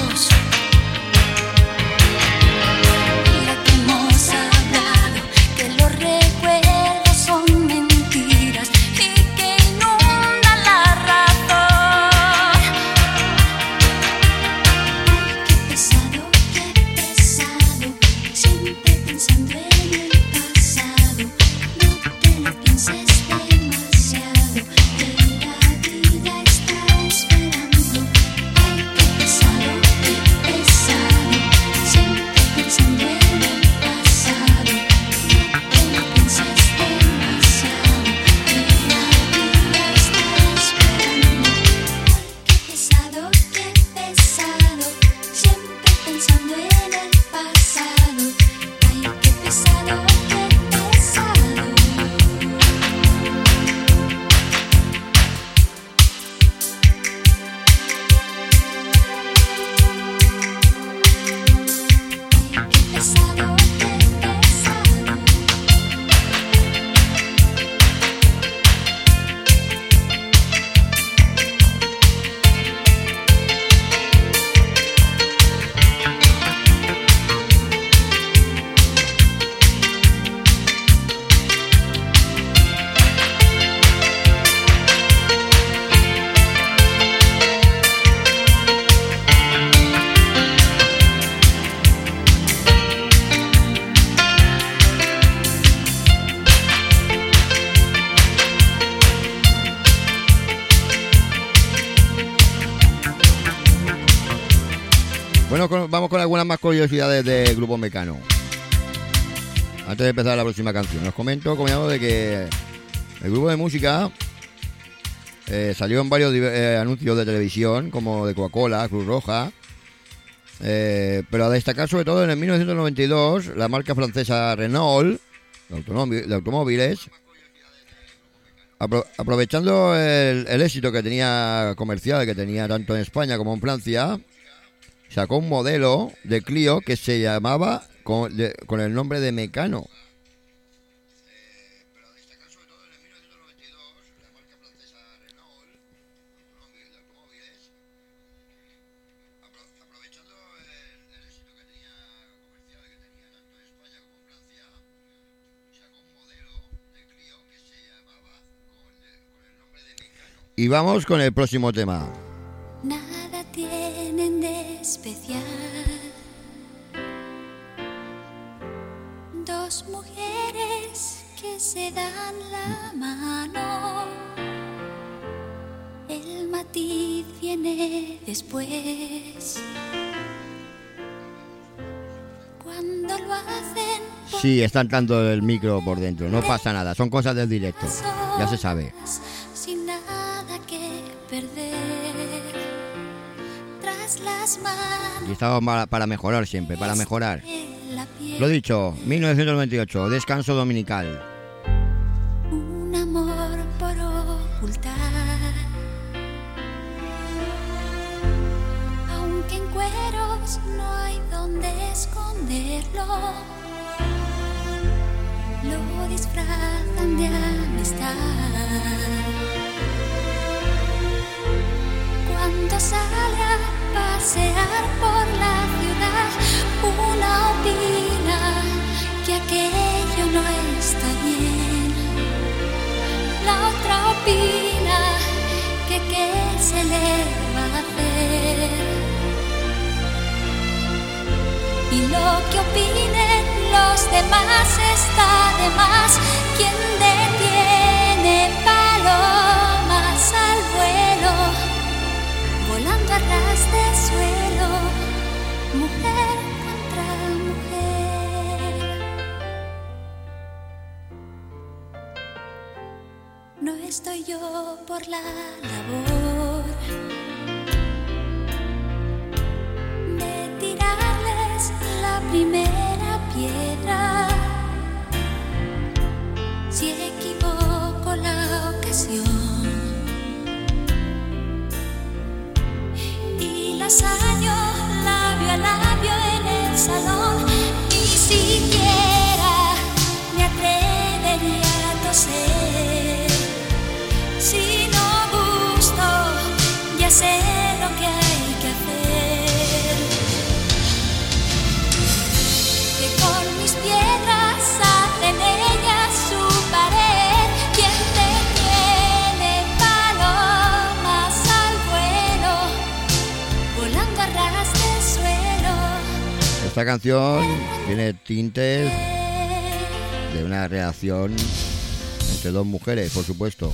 Curiosidades 106.65 107.23
del 107.27 107.55
Grupo 107.57 107.77
Mecano. 107.77 108.19
Antes 109.87 109.99
de 109.99 110.09
empezar 110.09 110.35
la 110.35 110.45
próxima 110.45 110.73
canción, 110.73 111.07
os 111.07 111.13
comento, 111.13 111.55
llamo, 111.67 111.89
de 111.89 112.01
que 112.01 112.47
el 113.23 113.31
grupo 113.31 113.51
de 113.51 113.57
música 113.57 114.11
eh, 115.49 115.75
salió 115.77 116.01
en 116.01 116.09
varios 116.09 116.33
eh, 116.35 116.79
anuncios 116.81 117.19
de 117.19 117.27
televisión, 117.27 117.91
como 117.91 118.27
de 118.27 118.35
Coca-Cola, 118.35 118.89
Cruz 118.89 119.05
Roja. 119.05 119.53
eh, 120.63 121.23
pero 121.31 121.45
a 121.45 121.51
destacar 121.51 121.87
sobre 121.87 122.07
todo 122.07 122.25
en 122.25 122.31
el 122.31 122.39
1992, 122.39 123.49
la 123.57 123.69
marca 123.69 123.95
francesa 123.95 124.57
Renault, 124.57 125.21
de, 125.69 125.77
automóvil- 125.77 126.25
de 126.25 126.35
automóviles, 126.35 127.11
apro- 128.79 129.05
aprovechando 129.19 129.95
el, 129.95 130.47
el 130.49 130.63
éxito 130.63 130.91
que 130.91 131.03
tenía 131.03 131.75
comercial, 131.77 132.25
que 132.25 132.35
tenía 132.35 132.67
tanto 132.67 132.95
en 132.97 133.03
España 133.03 133.37
como 133.37 133.53
en 133.53 133.61
Francia, 133.61 134.19
sacó 135.15 135.37
un 135.39 135.49
modelo 135.49 136.13
de 136.25 136.43
Clio 136.43 136.81
que 136.81 136.97
se 136.97 137.21
llamaba 137.21 137.87
con, 138.03 138.37
de- 138.37 138.53
con 138.67 138.81
el 138.81 138.93
nombre 138.93 139.21
de 139.21 139.31
Mecano. 139.31 139.87
Y 160.57 160.69
vamos 160.69 161.05
con 161.05 161.21
el 161.21 161.33
próximo 161.33 161.73
tema. 161.73 162.11
Especial. 165.05 165.43
Dos 169.45 169.85
mujeres 169.91 171.25
que 171.39 171.61
se 171.61 171.91
dan 171.91 172.35
la 172.51 172.93
mano. 172.97 174.05
El 176.09 176.49
matiz 176.49 177.27
viene 177.39 178.19
después. 178.25 179.61
Cuando 182.63 183.19
lo 183.19 183.35
hacen 183.35 184.03
Sí, 184.41 184.63
están 184.63 184.89
dando 184.89 185.31
el 185.31 185.43
micro 185.43 185.85
por 185.85 186.01
dentro, 186.01 186.31
no 186.31 186.41
pasa 186.41 186.73
nada, 186.73 186.95
son 186.95 187.11
cosas 187.11 187.37
del 187.37 187.51
directo, 187.51 187.87
ya 188.39 188.49
se 188.49 188.57
sabe. 188.57 188.95
Sin 189.53 189.85
nada 189.85 190.59
que 190.67 191.03
perder. 191.29 192.04
Tras 194.05 194.21
las 194.21 194.59
manos. 194.59 195.27
Y 195.27 195.33
estamos 195.33 195.87
para, 195.89 196.07
mejorar 196.07 196.47
siempre, 196.47 196.77
para 196.77 196.95
mejorar. 196.95 197.43
Lo 198.39 198.49
dicho, 198.49 198.95
1998, 199.07 200.11
descanso 200.11 200.55
dominical. 200.55 201.23
Un 202.51 202.95
amor 202.95 203.65
por 203.79 203.97
ocultar. 203.99 204.93
Aunque 209.11 209.57
en 209.57 209.67
cueros 209.69 210.61
no 210.77 210.93
hay 210.97 211.19
donde 211.31 211.91
esconderlo. 211.91 213.07
Lo 215.63 216.09
disfrazan 216.09 217.17
de 217.17 217.27
amistad. 217.27 218.15
Cuando 222.29 222.79
sale 222.79 223.43
a 223.43 223.84
pasear 223.95 224.85
por 225.03 225.25
la 225.43 225.57
ciudad, 225.79 226.31
una 227.13 227.33
opina 227.53 228.39
que 229.25 229.33
aquello 229.35 230.25
no 230.37 230.43
está 230.79 231.09
bien. 231.25 231.89
La 233.47 233.57
otra 233.71 233.97
opina 234.15 234.99
que 235.89 235.99
qué 236.11 236.29
se 236.69 236.81
le 236.93 237.09
va 237.55 237.65
a 237.65 237.81
hacer. 237.83 238.71
Y 241.93 242.01
lo 242.09 242.29
que 242.51 242.59
opine 242.61 243.25
demás 244.15 244.79
está 244.95 245.31
de 245.61 245.69
más. 245.77 246.19
¿Quién 246.57 246.77
detiene 247.01 247.24
Si 276.75 276.91
equivoco 276.91 278.17
la 278.17 278.73
ocasión 278.77 279.34
hallo 283.85 284.55
labio 285.05 285.53
a 285.53 285.57
labio 285.59 286.13
en 286.39 286.47
el 286.47 286.79
salón, 286.79 287.45
ni 287.91 288.07
siquiera 288.07 288.84
Esta 316.75 316.85
canción 316.85 317.41
tiene 317.87 318.15
tintes 318.15 318.91
de 320.35 320.45
una 320.45 320.67
reacción 320.67 321.33
entre 322.33 322.51
dos 322.51 322.67
mujeres, 322.67 323.13
por 323.13 323.23
supuesto. 323.23 323.73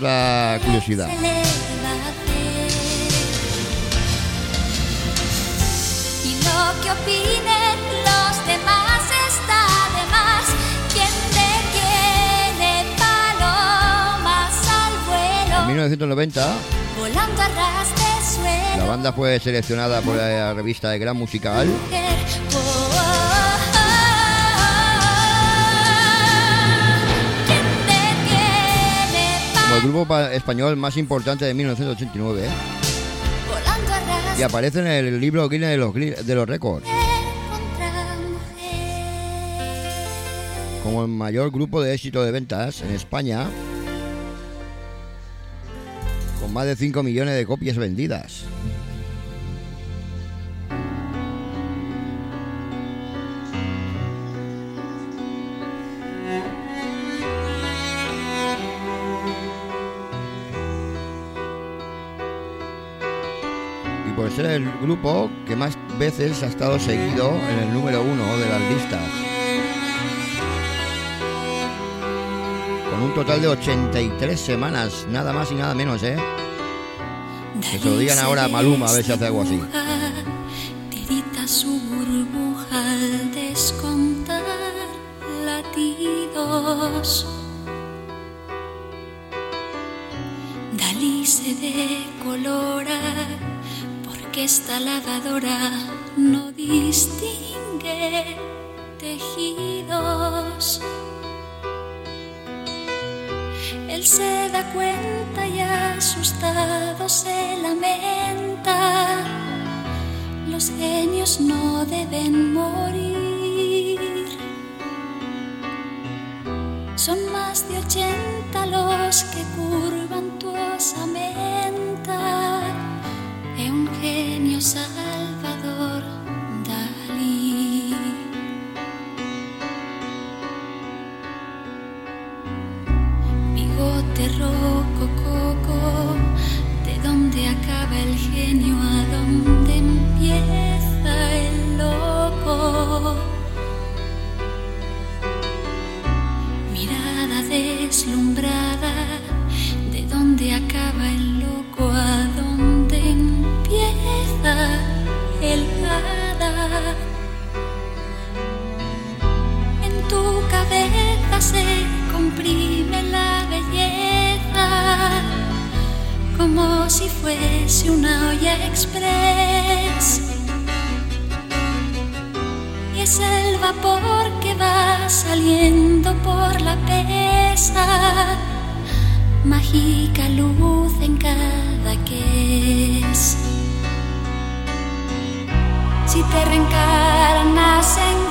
Otra 0.00 0.58
curiosidad. 0.64 1.08
Y 6.24 6.32
lo 6.42 6.82
que 6.82 6.90
opinen 6.90 7.78
los 8.06 8.46
demás 8.46 9.02
está 9.28 9.62
de 9.94 10.04
más. 10.10 10.46
Quien 10.94 11.12
detiene 11.36 12.86
palomas 12.98 14.54
al 14.68 14.94
En 14.94 15.50
vuelo, 15.50 15.66
1990 15.66 16.54
volando 16.98 17.42
a 17.42 17.48
ras 17.48 17.88
de 17.90 18.34
suelo. 18.34 18.76
la 18.78 18.84
banda 18.84 19.12
fue 19.12 19.38
seleccionada 19.38 20.00
por 20.00 20.16
la 20.16 20.54
revista 20.54 20.88
de 20.90 20.98
Gran 20.98 21.16
Musical 21.16 21.66
mujer. 21.66 22.69
Como 29.70 29.76
el 29.76 29.82
grupo 29.82 30.06
pa- 30.06 30.32
español 30.34 30.76
más 30.76 30.96
importante 30.96 31.44
de 31.44 31.54
1989 31.54 32.42
¿eh? 32.46 32.50
y 34.38 34.42
aparece 34.42 34.80
en 34.80 34.86
el 34.86 35.20
libro 35.20 35.48
Guinness 35.48 35.70
de 35.70 35.76
los, 35.76 35.94
de 35.94 36.34
los 36.34 36.48
récords 36.48 36.86
como 40.82 41.02
el 41.02 41.08
mayor 41.08 41.50
grupo 41.50 41.82
de 41.82 41.94
éxito 41.94 42.24
de 42.24 42.30
ventas 42.32 42.80
en 42.82 42.90
España 42.92 43.46
con 46.40 46.52
más 46.52 46.66
de 46.66 46.74
5 46.74 47.02
millones 47.02 47.34
de 47.36 47.44
copias 47.44 47.76
vendidas. 47.76 48.44
Ser 64.40 64.50
el 64.52 64.70
grupo 64.80 65.30
que 65.46 65.56
más 65.56 65.76
veces 65.98 66.42
ha 66.42 66.46
estado 66.46 66.78
seguido 66.78 67.32
en 67.50 67.58
el 67.58 67.74
número 67.74 68.02
uno 68.02 68.38
de 68.38 68.48
las 68.48 68.60
listas. 68.72 69.10
Con 72.90 73.02
un 73.02 73.14
total 73.14 73.42
de 73.42 73.48
83 73.48 74.40
semanas, 74.40 75.06
nada 75.10 75.32
más 75.32 75.50
y 75.52 75.54
nada 75.56 75.74
menos, 75.74 76.02
¿eh? 76.02 76.16
Que 77.60 77.78
se 77.78 77.84
lo 77.84 77.98
digan 77.98 78.18
ahora 78.18 78.44
a 78.44 78.48
Maluma, 78.48 78.88
a 78.88 78.92
ver 78.92 79.04
si 79.04 79.12
hace 79.12 79.26
algo 79.26 79.42
así. 79.42 79.60
Tirita 80.90 81.46
su 81.46 81.78
burbuja 81.78 82.92
al 82.92 83.32
descontar 83.32 84.42
latidos. 85.44 87.26
Dalí 90.72 91.26
se 91.26 91.54
decolora 91.54 92.98
porque 94.30 94.44
esta 94.44 94.78
lavadora 94.78 95.72
no 96.16 96.52
distingue 96.52 98.36
tejidos. 98.96 100.80
Él 103.88 104.06
se 104.06 104.48
da 104.52 104.72
cuenta 104.72 105.48
y 105.48 105.58
asustado 105.58 107.08
se 107.08 107.58
lamenta. 107.60 109.24
Los 110.46 110.70
genios 110.78 111.40
no 111.40 111.84
deben 111.86 112.54
morir. 112.54 113.98
Son 116.94 117.18
más 117.32 117.68
de 117.68 117.78
ochenta 117.78 118.64
los 118.66 119.24
que 119.24 119.42
curvan 119.56 120.38
tu 120.38 120.50
osamenta. 120.76 122.20
Eugenio 123.70 124.60
Salvador 124.60 126.02
Dalí. 126.66 127.94
Bigote 133.54 134.24
roco 134.40 135.04
coco, 135.22 135.80
¿de 136.84 136.94
dónde 137.06 137.40
acaba 137.46 137.96
el 137.96 138.16
genio? 138.16 138.74
¿A 138.76 139.04
dónde 139.14 139.72
empieza 139.76 141.14
el 141.46 141.78
loco? 141.78 143.14
Mirada 146.72 147.38
deslumbrada, 147.48 148.92
como 166.40 166.88
si 166.88 167.06
fuese 167.06 167.90
una 167.90 168.30
olla 168.30 168.54
express. 168.66 170.22
Y 172.96 173.00
es 173.00 173.20
el 173.20 173.58
vapor 173.58 174.24
que 174.40 174.54
va 174.54 175.06
saliendo 175.08 176.14
por 176.28 176.58
la 176.62 176.76
pesa, 176.86 177.86
mágica 179.44 180.28
luz 180.30 180.92
en 181.02 181.18
cada 181.18 181.92
que 182.06 183.00
es. 183.00 183.36
Si 186.06 186.22
te 186.22 186.44
reencarnas 186.46 187.98
en 187.98 188.29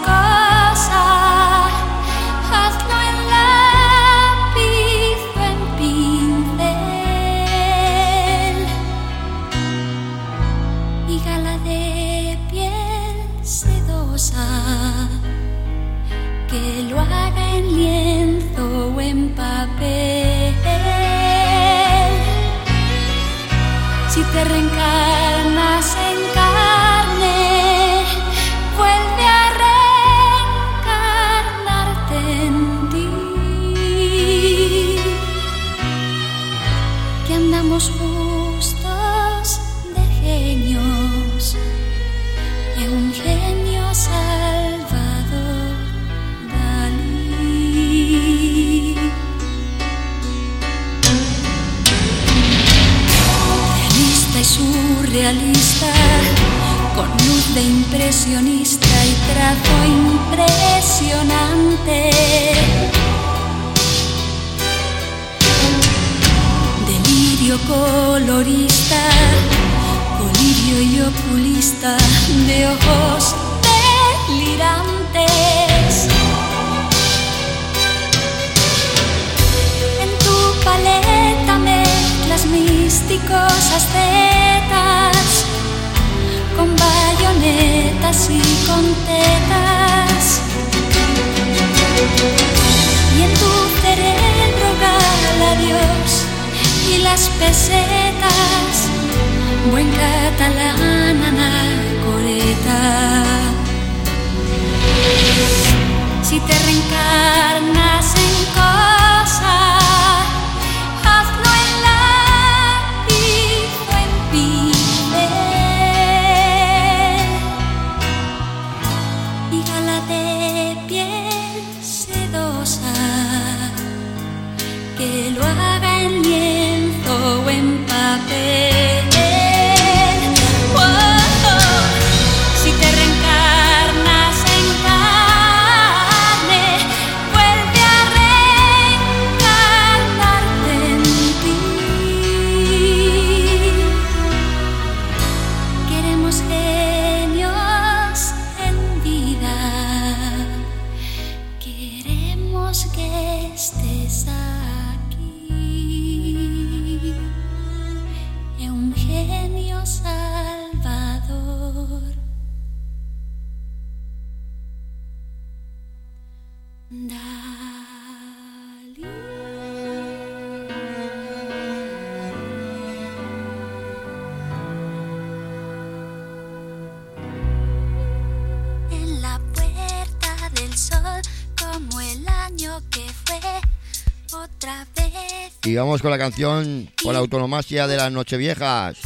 canción 186.29 186.91
con 187.01 187.13
la 187.13 187.19
autonomasia 187.19 187.87
de 187.87 187.97
las 187.97 188.11
Nocheviejas. 188.11 188.99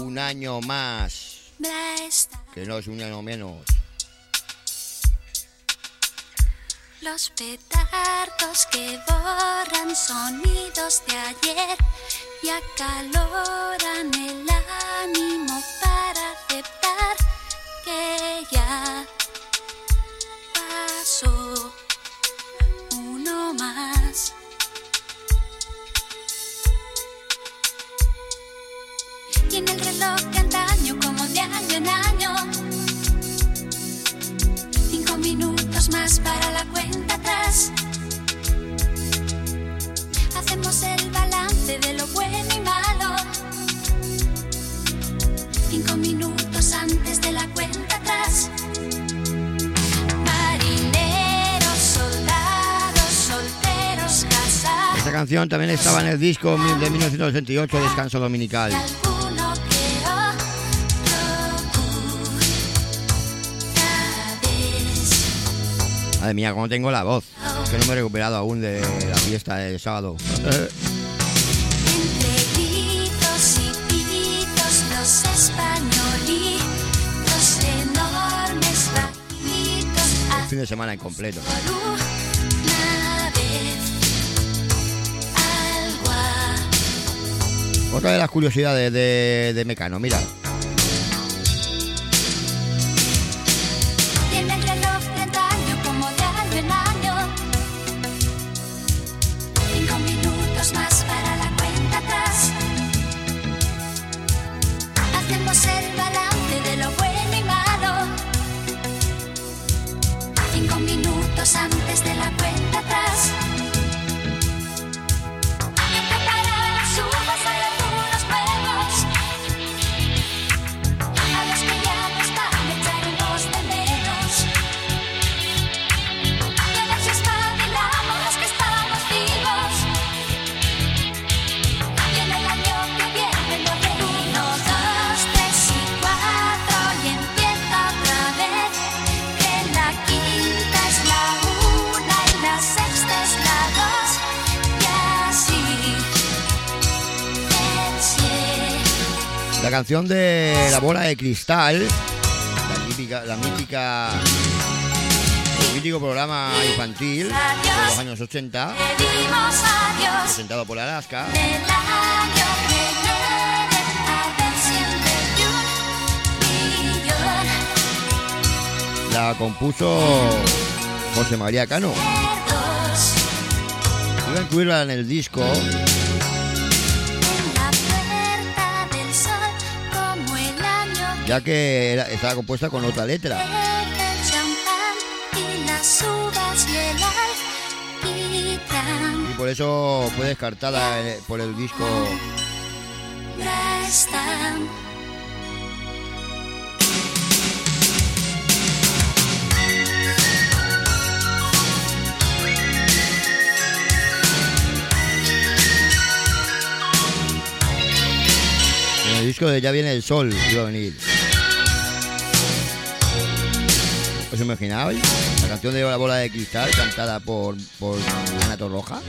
Un 0.00 0.18
año 0.18 0.60
más, 0.60 1.52
que 2.52 2.66
no 2.66 2.76
es 2.76 2.86
un 2.86 3.00
año 3.00 3.22
menos. 3.22 3.64
Los 7.00 7.30
petardos 7.30 8.66
que 8.70 8.98
borran 9.08 9.96
sonidos 9.96 11.02
de 11.06 11.16
ayer 11.16 11.78
y 12.42 12.48
acaloran 12.50 14.12
el 14.14 14.46
ánimo 15.02 15.62
para 15.80 16.32
aceptar 16.32 17.16
que 17.84 18.46
ya 18.50 19.06
pasó 20.52 21.72
uno 23.24 23.54
más. 23.54 24.34
Y 29.50 29.56
en 29.56 29.68
el 29.68 29.80
reloj 29.80 30.20
de 30.32 30.38
antaño, 30.38 30.98
como 31.02 31.26
de 31.28 31.40
año 31.40 31.76
en 31.76 31.88
año, 31.88 32.34
Cinco 34.90 35.16
minutos 35.16 35.88
más 35.90 36.20
para 36.20 36.50
la 36.50 36.64
cuenta 36.66 37.14
atrás. 37.14 37.72
Hacemos 40.36 40.82
el 40.82 41.10
balance 41.10 41.78
de 41.78 41.94
lo 41.94 42.06
bueno 42.08 42.53
canción 55.14 55.48
también 55.48 55.70
estaba 55.70 56.00
en 56.00 56.08
el 56.08 56.18
disco 56.18 56.58
de 56.58 56.90
1968, 56.90 57.80
Descanso 57.80 58.18
Dominical. 58.18 58.72
Madre 66.20 66.34
mía, 66.34 66.52
cómo 66.52 66.68
tengo 66.68 66.90
la 66.90 67.04
voz. 67.04 67.22
Que 67.70 67.78
no 67.78 67.86
me 67.86 67.92
he 67.92 67.96
recuperado 67.96 68.34
aún 68.36 68.60
de 68.60 68.80
la 68.80 69.16
fiesta 69.16 69.56
del 69.56 69.78
sábado. 69.78 70.16
Bajitos, 72.44 73.60
Fin 80.48 80.58
de 80.58 80.66
semana 80.66 80.94
incompleto. 80.94 81.40
por 81.40 82.03
Otra 87.94 88.10
de 88.10 88.18
las 88.18 88.28
curiosidades 88.28 88.92
de, 88.92 89.62
Mecano, 89.64 90.00
mira. 90.00 90.18
de 149.86 150.68
La 150.70 150.80
Bola 150.80 151.02
de 151.02 151.14
Cristal, 151.14 151.86
la, 151.86 152.86
típica, 152.88 153.22
la 153.26 153.36
mítica, 153.36 154.08
el 155.68 155.74
mítico 155.74 156.00
programa 156.00 156.50
infantil 156.70 157.28
de 157.28 157.86
los 157.86 157.98
años 157.98 158.18
80, 158.18 158.74
presentado 160.24 160.64
por 160.64 160.78
Alaska. 160.78 161.26
La 169.12 169.34
compuso 169.36 170.00
José 171.14 171.36
María 171.36 171.66
Cano. 171.66 171.92
Iba 174.30 174.38
a 174.38 174.42
incluirla 174.42 174.82
en 174.82 174.90
el 174.90 175.06
disco 175.06 175.44
ya 181.26 181.40
que 181.40 181.94
estaba 182.10 182.34
compuesta 182.34 182.70
con 182.70 182.84
otra 182.84 183.06
letra. 183.06 183.44
Y 189.30 189.34
por 189.36 189.48
eso 189.48 190.08
fue 190.16 190.26
descartada 190.26 191.00
eh, 191.00 191.18
por 191.26 191.40
el 191.40 191.56
disco. 191.56 191.84
El 209.24 209.28
disco 209.28 209.48
de 209.48 209.58
Ya 209.62 209.70
viene 209.70 209.90
el 209.90 210.02
sol 210.02 210.30
iba 210.52 210.62
a 210.62 210.66
venir. 210.66 210.94
¿Os 214.30 214.38
imaginabais? 214.38 214.98
La 215.40 215.48
canción 215.48 215.72
de 215.72 215.82
La 215.82 215.96
bola 215.96 216.16
de 216.16 216.28
cristal 216.28 216.70
cantada 216.76 217.20
por, 217.20 217.56
por 217.78 217.98
Ana 218.44 218.58
Torroja. 218.58 219.00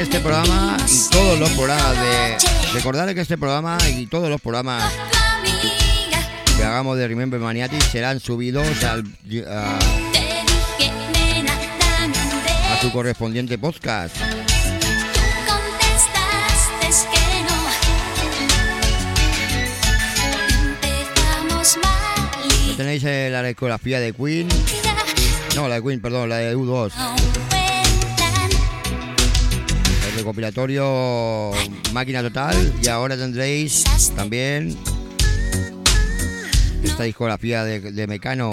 Este 0.00 0.20
programa 0.20 0.76
y 0.88 1.10
todos 1.10 1.38
los 1.38 1.50
programas 1.50 1.92
de. 1.92 2.32
coche. 2.34 2.48
Recordar 2.72 3.14
que 3.14 3.20
este 3.20 3.36
programa 3.36 3.76
y 3.90 4.06
todos 4.06 4.30
los 4.30 4.40
programas 4.40 4.90
que 6.56 6.64
hagamos 6.64 6.96
de 6.96 7.08
Remember 7.08 7.38
Maniatic 7.38 7.82
serán 7.82 8.18
subidos 8.18 8.66
al, 8.84 9.04
a, 9.46 9.78
a 12.72 12.80
su 12.80 12.90
correspondiente 12.90 13.58
podcast. 13.58 14.16
Tenéis 22.76 23.04
eh, 23.04 23.28
la 23.30 23.42
discografía 23.42 24.00
de 24.00 24.12
Queen. 24.14 24.48
No, 25.54 25.68
la 25.68 25.76
de 25.76 25.82
Queen, 25.82 26.00
perdón, 26.00 26.30
la 26.30 26.36
de 26.36 26.56
U2. 26.56 26.92
Recopilatorio 30.16 31.52
Máquina 31.92 32.22
Total. 32.22 32.72
Y 32.82 32.88
ahora 32.88 33.16
tendréis 33.16 33.84
también 34.14 34.76
esta 36.82 37.04
discografía 37.04 37.64
de, 37.64 37.80
de 37.80 38.06
Mecano. 38.06 38.52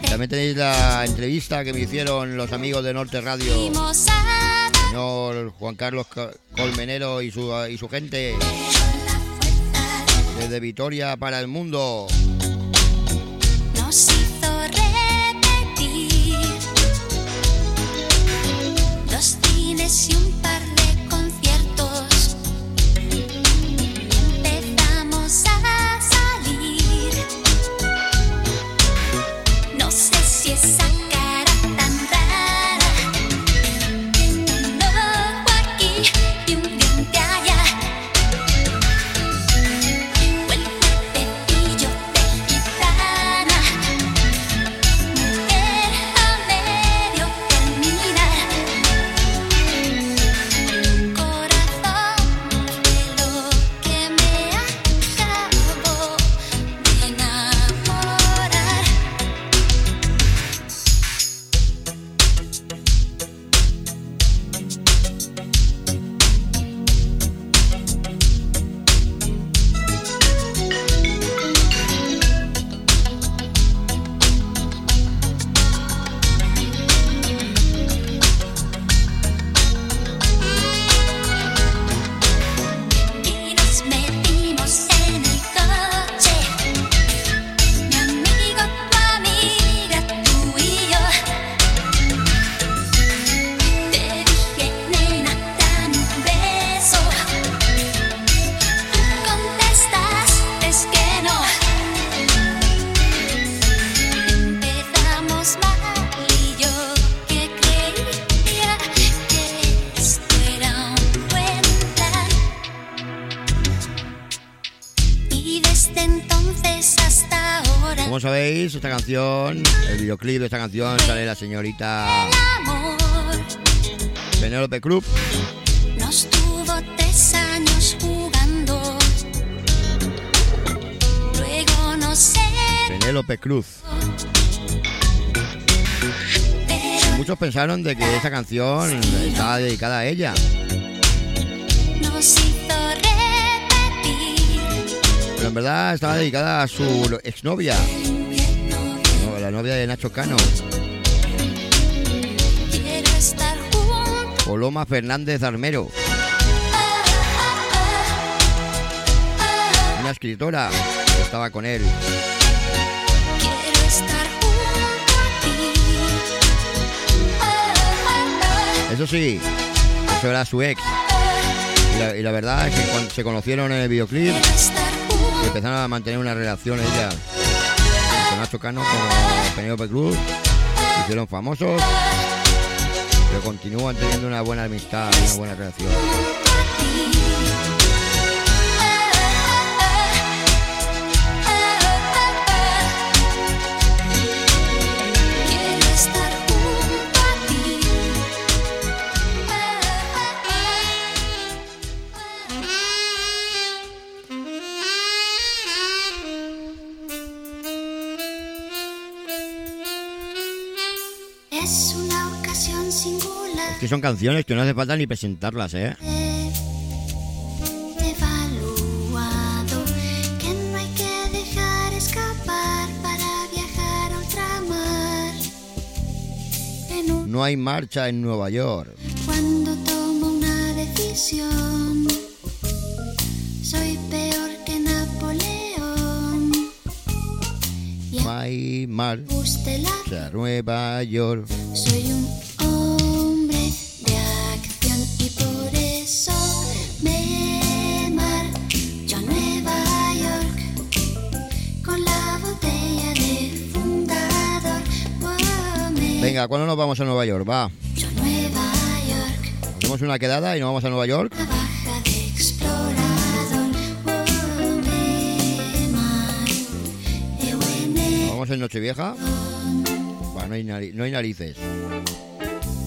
De 0.00 0.08
También 0.08 0.30
tenéis 0.30 0.56
la 0.56 1.04
entrevista 1.04 1.64
que 1.64 1.72
me 1.72 1.80
hicieron 1.80 2.36
los 2.36 2.52
amigos 2.52 2.82
de 2.84 2.94
Norte 2.94 3.20
Radio. 3.20 3.52
Señor 4.88 5.50
Juan 5.58 5.74
Carlos 5.74 6.06
Co- 6.06 6.30
Colmenero 6.56 7.20
y 7.20 7.30
su, 7.30 7.52
y 7.70 7.76
su 7.76 7.88
gente 7.88 8.34
desde 10.38 10.60
Vitoria 10.60 11.16
para 11.16 11.40
el 11.40 11.48
mundo. 11.48 12.06
Videoclip 120.24 120.40
de 120.40 120.46
esta 120.46 120.58
canción 120.58 120.98
sale 121.00 121.26
la 121.26 121.34
señorita 121.34 122.06
Penélope 124.40 124.80
Cruz. 124.80 125.04
Nos 125.98 126.28
tuvo 126.30 126.72
tres 126.96 127.34
años 127.34 127.96
jugando. 128.00 128.98
Luego 131.38 131.96
no 131.98 132.16
sé, 132.16 132.40
Penélope 132.88 133.38
Cruz. 133.38 133.66
Muchos 137.16 137.38
pensaron 137.38 137.82
de 137.82 137.96
que 137.96 138.16
esa 138.16 138.30
canción 138.30 138.92
estaba 139.26 139.58
dedicada 139.58 139.98
a 140.00 140.06
ella. 140.06 140.34
nos 142.00 142.38
hizo 142.38 142.90
repetir. 142.96 144.50
Pero 145.36 145.48
en 145.48 145.54
verdad 145.54 145.94
estaba 145.94 146.16
dedicada 146.16 146.62
a 146.62 146.68
su 146.68 147.18
exnovia, 147.22 147.76
de 149.84 149.88
Nacho 149.88 150.10
Cano, 150.10 150.34
estar. 153.18 153.58
Coloma 154.46 154.86
Fernández 154.86 155.42
Armero, 155.42 155.90
una 160.00 160.10
escritora 160.10 160.70
que 161.16 161.22
estaba 161.22 161.50
con 161.50 161.66
él. 161.66 161.82
Eso 168.90 169.06
sí, 169.06 169.38
eso 170.18 170.30
era 170.30 170.46
su 170.46 170.62
ex. 170.62 170.80
Y 171.94 171.98
la, 171.98 172.16
y 172.16 172.22
la 172.22 172.32
verdad 172.32 172.68
es 172.68 172.74
que 172.74 172.90
cuando 172.90 173.10
se 173.10 173.22
conocieron 173.22 173.70
en 173.70 173.82
el 173.82 173.88
videoclip, 173.90 174.34
empezaron 175.44 175.76
a 175.76 175.88
mantener 175.88 176.18
una 176.18 176.32
relación 176.32 176.80
ella 176.80 177.10
con 178.34 178.40
Nacho 178.40 178.58
Cano 178.58 178.80
como 178.80 179.54
Penélope 179.54 179.88
Cruz. 179.88 180.16
Hicieron 181.02 181.28
famosos, 181.28 181.80
pero 183.28 183.42
continúan 183.44 183.94
teniendo 183.96 184.26
una 184.26 184.42
buena 184.42 184.64
amistad 184.64 185.10
una 185.24 185.34
buena 185.34 185.54
relación. 185.54 185.90
Que 213.84 213.88
son 213.88 214.00
canciones 214.00 214.46
que 214.46 214.54
no 214.54 214.62
hace 214.62 214.72
falta 214.72 214.96
ni 214.96 215.06
presentarlas, 215.06 215.74
¿eh? 215.74 215.94
no 227.26 227.44
hay 227.44 227.58
marcha 227.58 228.08
en 228.08 228.22
Nueva 228.22 228.48
York. 228.48 228.88
cuando 229.26 229.76
tomo 229.84 230.28
una 230.28 230.72
decisión, 230.72 232.08
soy 233.62 233.98
peor 234.08 234.50
que 234.64 234.80
Napoleón. 234.80 236.52
Y 238.10 238.16
No 238.16 238.30
hay 238.30 238.86
marcha 238.86 240.26
en 240.28 240.32
Nueva 240.32 241.02
York. 241.02 241.46
Soy 241.74 242.12
un 242.12 242.53
Venga, 256.34 256.48
¿cuándo 256.48 256.66
nos 256.66 256.76
vamos 256.76 256.98
a 256.98 257.04
Nueva 257.04 257.24
York? 257.24 257.48
Va. 257.48 257.70
Nueva 258.16 258.64
York, 259.08 259.52
Hacemos 259.76 260.02
una 260.02 260.18
quedada 260.18 260.56
y 260.56 260.60
nos 260.60 260.66
vamos 260.66 260.84
a 260.84 260.88
Nueva 260.88 261.06
York. 261.06 261.32
el 261.32 261.46
Vamos 268.30 268.50
en 268.50 268.58
Nochevieja. 268.58 269.14
No 270.48 270.52
hay, 270.52 270.64
no 270.64 271.04
hay 271.04 271.12
narices. 271.12 271.56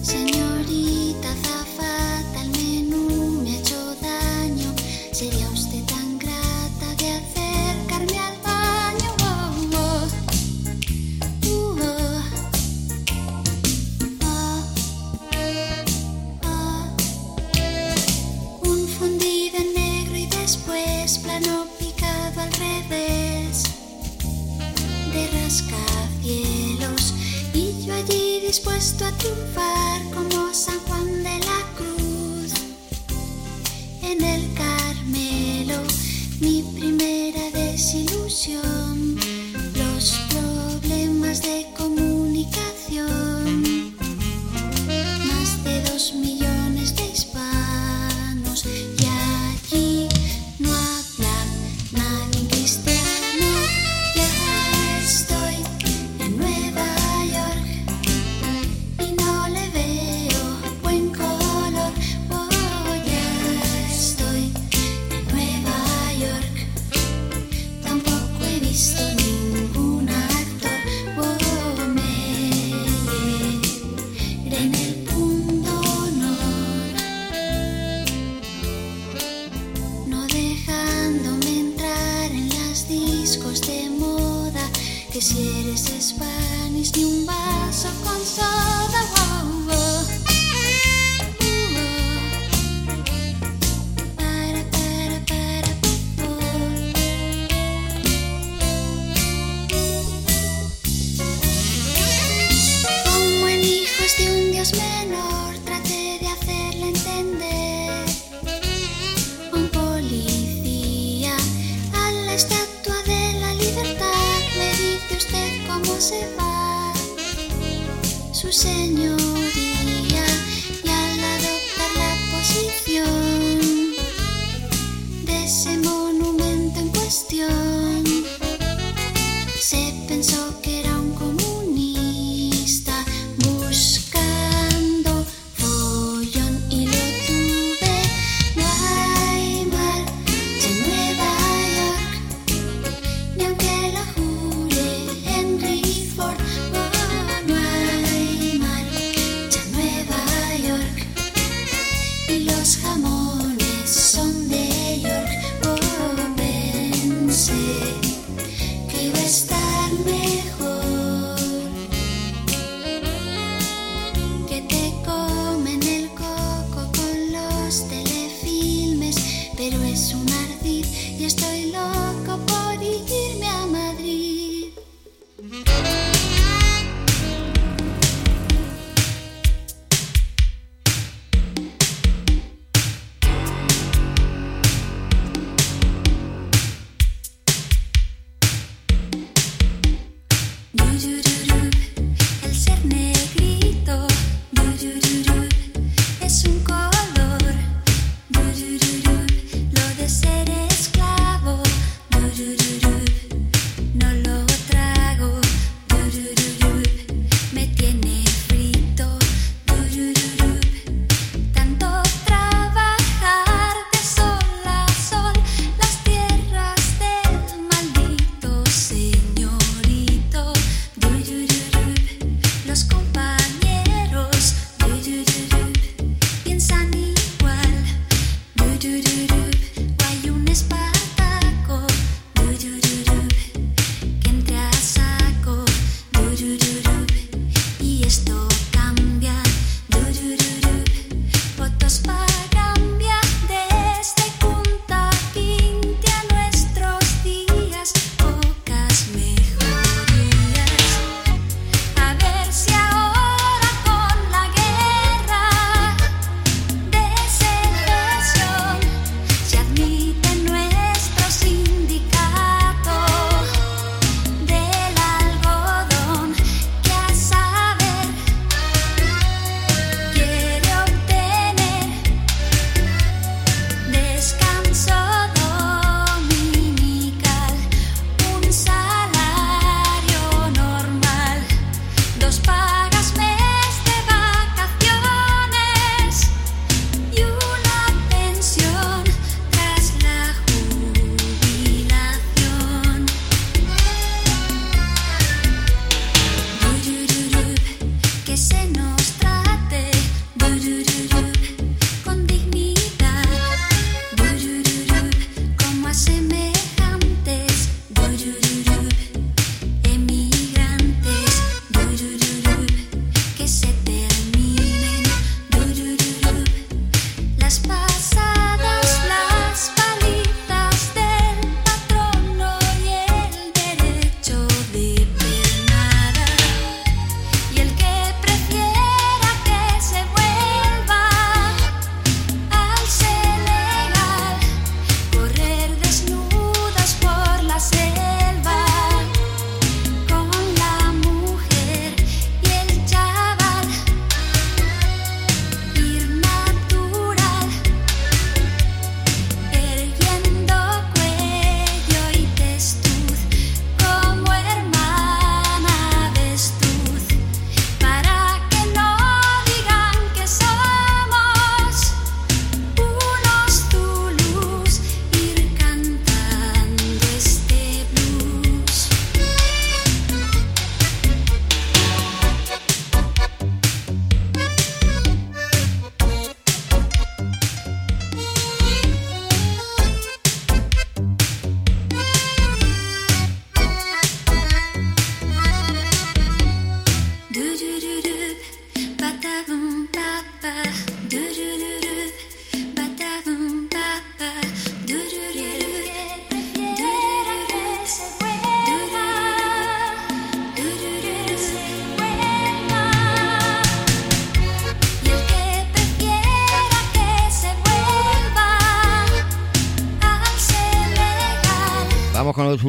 Señorita 0.02 0.57
disposto 28.88 29.04
a 29.04 29.12
triunfar. 29.12 29.87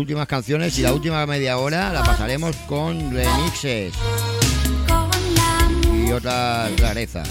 últimas 0.09 0.27
canciones 0.27 0.75
y 0.79 0.81
la 0.81 0.91
última 0.91 1.23
media 1.27 1.59
hora 1.59 1.93
la 1.93 2.01
pasaremos 2.01 2.55
con 2.67 3.13
remixes 3.13 3.93
y 6.07 6.11
otras 6.11 6.75
rarezas. 6.79 7.29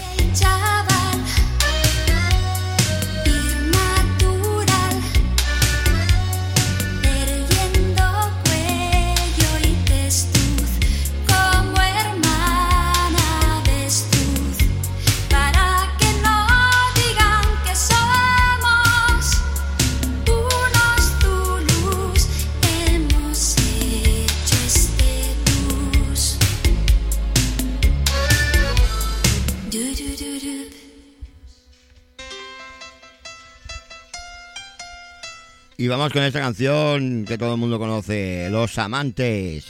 Vamos 35.89 36.13
con 36.13 36.23
esta 36.23 36.39
canción 36.39 37.25
que 37.25 37.37
todo 37.37 37.53
el 37.53 37.59
mundo 37.59 37.79
conoce, 37.79 38.47
Los 38.51 38.77
Amantes. 38.77 39.65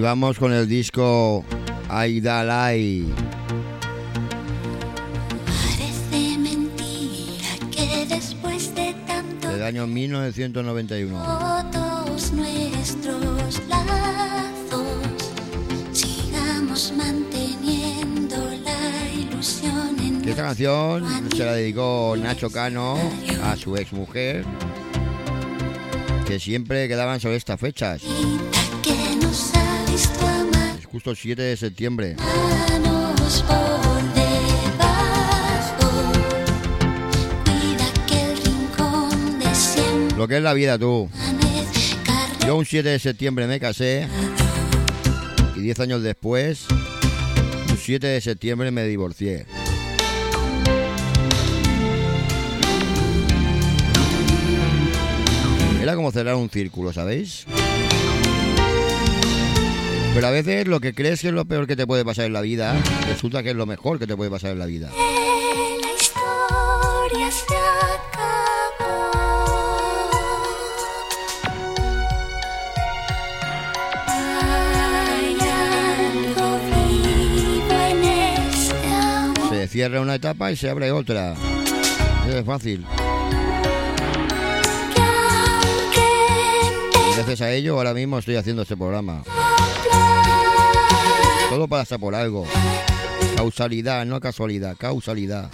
Y 0.00 0.02
vamos 0.02 0.38
con 0.38 0.50
el 0.50 0.66
disco 0.66 1.44
Aidalai. 1.90 3.04
Parece 5.44 6.38
mentira 6.38 7.68
que 7.70 8.06
después 8.06 8.74
de 8.74 8.94
tanto 9.06 9.50
del 9.50 9.62
año 9.62 9.86
1991. 9.86 11.68
todos 11.70 12.32
nuestros 12.32 13.60
lazos 13.68 14.88
sigamos 15.92 16.94
manteniendo 16.96 18.36
la 18.64 19.12
ilusión 19.12 19.98
en 19.98 20.26
esta 20.26 20.44
canción 20.44 21.04
se 21.36 21.44
la 21.44 21.52
dedicó 21.52 22.16
Nacho 22.16 22.48
Cano 22.48 22.96
a 23.44 23.54
su 23.54 23.76
ex 23.76 23.92
mujer, 23.92 24.46
que 26.26 26.40
siempre 26.40 26.88
quedaban 26.88 27.20
sobre 27.20 27.36
estas 27.36 27.60
fechas, 27.60 28.00
justo 30.90 31.10
el 31.10 31.16
7 31.16 31.40
de 31.40 31.56
septiembre. 31.56 32.16
Lo 40.16 40.28
que 40.28 40.36
es 40.36 40.42
la 40.42 40.52
vida 40.52 40.78
tú. 40.78 41.08
Yo 42.46 42.56
un 42.56 42.66
7 42.66 42.88
de 42.88 42.98
septiembre 42.98 43.46
me 43.46 43.60
casé 43.60 44.08
y 45.56 45.60
10 45.60 45.80
años 45.80 46.02
después, 46.02 46.66
un 47.70 47.76
7 47.76 48.06
de 48.06 48.20
septiembre 48.20 48.70
me 48.70 48.84
divorcié. 48.84 49.46
Era 55.80 55.94
como 55.94 56.10
cerrar 56.12 56.34
un 56.34 56.50
círculo, 56.50 56.92
¿sabéis? 56.92 57.46
Pero 60.12 60.26
a 60.26 60.30
veces 60.30 60.66
lo 60.66 60.80
que 60.80 60.92
crees 60.92 61.20
que 61.20 61.28
es 61.28 61.34
lo 61.34 61.44
peor 61.44 61.66
que 61.66 61.76
te 61.76 61.86
puede 61.86 62.04
pasar 62.04 62.24
en 62.26 62.32
la 62.32 62.40
vida, 62.40 62.76
resulta 63.06 63.42
que 63.42 63.50
es 63.50 63.56
lo 63.56 63.66
mejor 63.66 63.98
que 63.98 64.06
te 64.06 64.16
puede 64.16 64.30
pasar 64.30 64.50
en 64.52 64.58
la 64.58 64.66
vida. 64.66 64.90
la 64.90 65.92
historia 66.00 67.30
se 67.30 67.56
acabó. 67.94 69.10
Hay 75.06 75.38
algo 75.40 76.58
vivo 76.70 77.76
en 77.88 78.04
este 78.50 79.48
Se 79.48 79.68
cierra 79.68 80.00
una 80.00 80.16
etapa 80.16 80.50
y 80.50 80.56
se 80.56 80.68
abre 80.70 80.90
otra. 80.90 81.34
Eso 82.26 82.38
es 82.38 82.44
fácil. 82.44 82.84
gracias 87.16 87.42
a 87.42 87.52
ello 87.52 87.76
ahora 87.76 87.92
mismo 87.92 88.18
estoy 88.18 88.36
haciendo 88.36 88.62
este 88.62 88.76
programa. 88.76 89.22
Todo 91.50 91.66
pasa 91.66 91.98
por 91.98 92.14
algo. 92.14 92.46
Causalidad, 93.36 94.06
no 94.06 94.20
casualidad, 94.20 94.76
causalidad. 94.78 95.50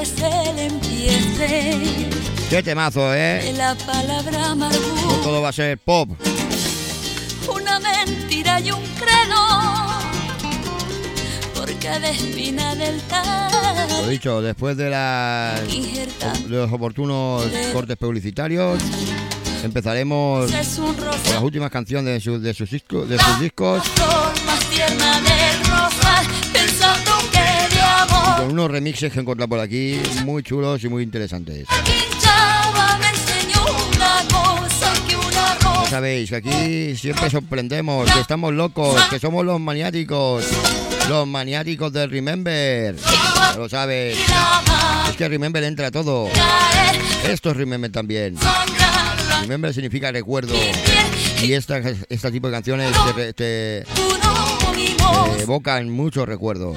es 0.00 0.14
el 0.22 0.58
empiece. 0.58 2.08
Qué 2.48 2.62
temazo, 2.62 3.14
¿eh? 3.14 3.42
De 3.44 3.52
la 3.52 3.74
palabra 3.74 4.50
amargura. 4.50 5.22
Todo 5.22 5.42
va 5.42 5.50
a 5.50 5.52
ser 5.52 5.78
pop. 5.78 6.10
Una 7.48 7.78
mentira 7.80 8.60
y 8.60 8.72
un 8.72 8.82
credo. 8.94 9.40
Porque 11.54 11.88
de 12.00 12.10
espina 12.10 12.74
del 12.74 13.00
tal. 13.02 14.02
Lo 14.02 14.08
dicho, 14.08 14.40
después 14.40 14.76
de, 14.76 14.90
las, 14.90 15.60
de 15.68 16.08
los 16.48 16.72
oportunos 16.72 17.44
cortes 17.72 17.96
publicitarios. 17.96 18.80
Empezaremos 19.62 20.50
con 20.50 20.96
las 21.34 21.42
últimas 21.42 21.70
canciones 21.70 22.14
de 22.14 22.20
sus, 22.20 22.42
de 22.42 22.54
sus, 22.54 22.70
discos, 22.70 23.06
de 23.06 23.18
sus 23.18 23.40
discos 23.40 23.82
con 28.40 28.52
unos 28.52 28.70
remixes 28.70 29.12
que 29.12 29.18
he 29.18 29.22
encontrado 29.22 29.48
por 29.48 29.60
aquí 29.60 30.00
muy 30.24 30.42
chulos 30.42 30.82
y 30.82 30.88
muy 30.88 31.02
interesantes. 31.02 31.66
Ya 35.84 35.90
sabéis 35.90 36.30
que 36.30 36.36
aquí 36.36 36.96
siempre 36.96 37.28
sorprendemos, 37.28 38.10
que 38.10 38.20
estamos 38.20 38.54
locos, 38.54 38.98
que 39.10 39.18
somos 39.18 39.44
los 39.44 39.60
maniáticos, 39.60 40.46
los 41.08 41.26
maniáticos 41.26 41.92
del 41.92 42.10
Remember. 42.10 42.96
Lo 43.56 43.68
sabes. 43.68 44.16
Es 45.10 45.16
que 45.16 45.28
Remember 45.28 45.62
entra 45.64 45.90
todo. 45.90 46.28
Esto 47.28 47.50
es 47.50 47.56
Remember 47.56 47.92
también. 47.92 48.36
Remember 49.42 49.74
significa 49.74 50.12
recuerdo. 50.12 50.54
Y 51.42 51.52
este 51.52 52.30
tipo 52.30 52.46
de 52.46 52.52
canciones 52.52 52.92
evocan 55.40 55.90
muchos 55.90 56.26
recuerdos. 56.26 56.76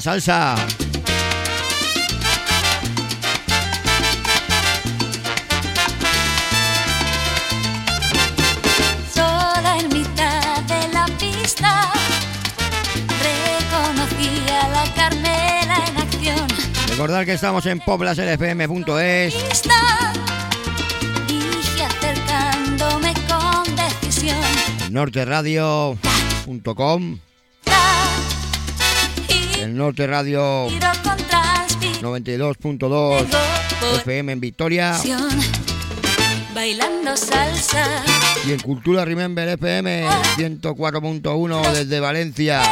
La 0.00 0.02
salsa. 0.02 0.56
Sola 9.12 9.76
en 9.78 9.88
mitad 9.88 10.62
de 10.62 10.88
la 10.94 11.04
pista 11.18 11.92
reconocí 13.22 14.48
a 14.48 14.68
la 14.68 14.84
Carmela 14.94 15.84
en 15.88 15.98
acción. 15.98 16.48
Recordad 16.88 17.26
que 17.26 17.34
estamos 17.34 17.66
en. 17.66 17.80
Pista 19.48 20.14
dije 21.26 21.84
acercándome 21.84 23.12
con 23.28 23.76
decisión. 23.76 24.40
norteradio.com, 24.90 27.18
el 29.70 29.76
Norte 29.76 30.06
Radio 30.06 30.66
tiro 30.68 30.88
con 31.04 31.16
transpiración. 31.16 32.02
92.2 32.02 33.26
FM 33.98 34.32
en 34.32 34.40
Victoria 34.40 34.98
Bailando 36.52 37.16
salsa. 37.16 37.86
y 38.46 38.50
en 38.52 38.58
Cultura 38.58 39.04
Remember 39.04 39.48
FM 39.48 40.06
104.1 40.36 41.72
desde 41.72 42.00
Valencia. 42.00 42.62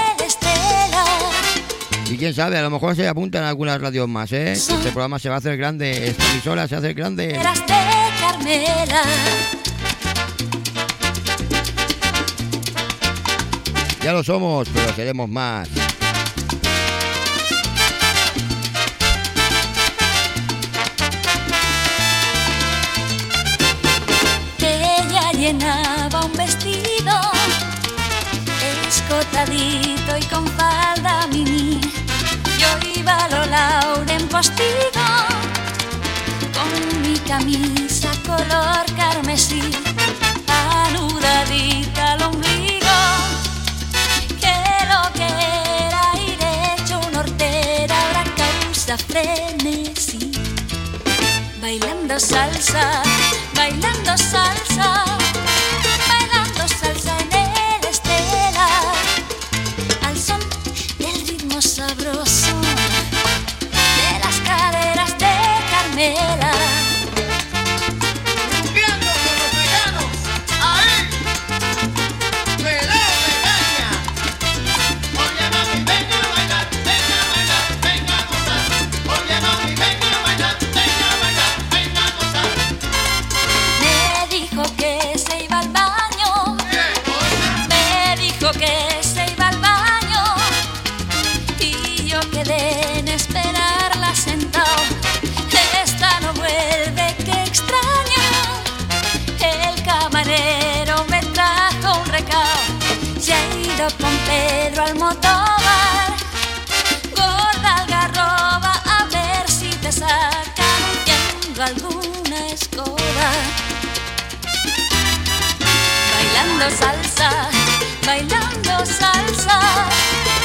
Y 2.11 2.17
quién 2.17 2.35
sabe, 2.35 2.59
a 2.59 2.63
lo 2.63 2.71
mejor 2.71 2.97
se 2.97 3.07
apuntan 3.07 3.45
algunas 3.45 3.81
radios 3.81 4.09
más, 4.09 4.33
¿eh? 4.33 4.53
Este 4.53 4.91
programa 4.91 5.19
se 5.21 5.29
va 5.29 5.37
a 5.37 5.39
hacer 5.39 5.57
grande, 5.57 6.09
esta 6.09 6.29
emisora 6.33 6.67
se 6.67 6.75
hace 6.77 6.95
grande. 6.95 7.35
Eras 7.37 7.61
de 7.61 7.75
Carmela. 8.21 9.03
Ya 14.03 14.13
lo 14.13 14.25
somos, 14.25 14.69
pero 14.73 14.93
seremos 14.95 15.29
más. 15.29 15.69
Llenaba 25.49 26.27
un 26.27 26.33
vestido 26.35 27.15
escotadito 28.87 30.17
y 30.19 30.23
con 30.25 30.47
falda 30.49 31.27
mini. 31.29 31.81
Yo 32.59 32.69
iba 32.95 33.15
a 33.17 33.29
lo 33.29 33.47
Lauren 33.47 34.29
postigo 34.29 35.07
con 36.57 37.03
mi 37.03 37.19
camisa 37.21 38.11
color 38.27 38.85
carmesí, 38.95 39.63
anudadita 40.49 42.13
al 42.13 42.23
ombligo. 42.25 42.99
Que 44.43 44.57
lo 44.93 45.03
que 45.19 45.31
era 45.87 46.03
ir 46.29 46.41
hecho 46.43 47.01
un 47.09 47.17
hortera 47.17 47.95
ahora 48.03 48.25
causa 48.37 48.99
frenesí. 48.99 50.31
Bailando 51.63 52.21
salsa, 52.21 53.03
bailando 53.55 54.17
salsa, 54.19 55.19
salsa, 116.67 117.31
bailando 118.05 118.85
salsa, 118.85 119.61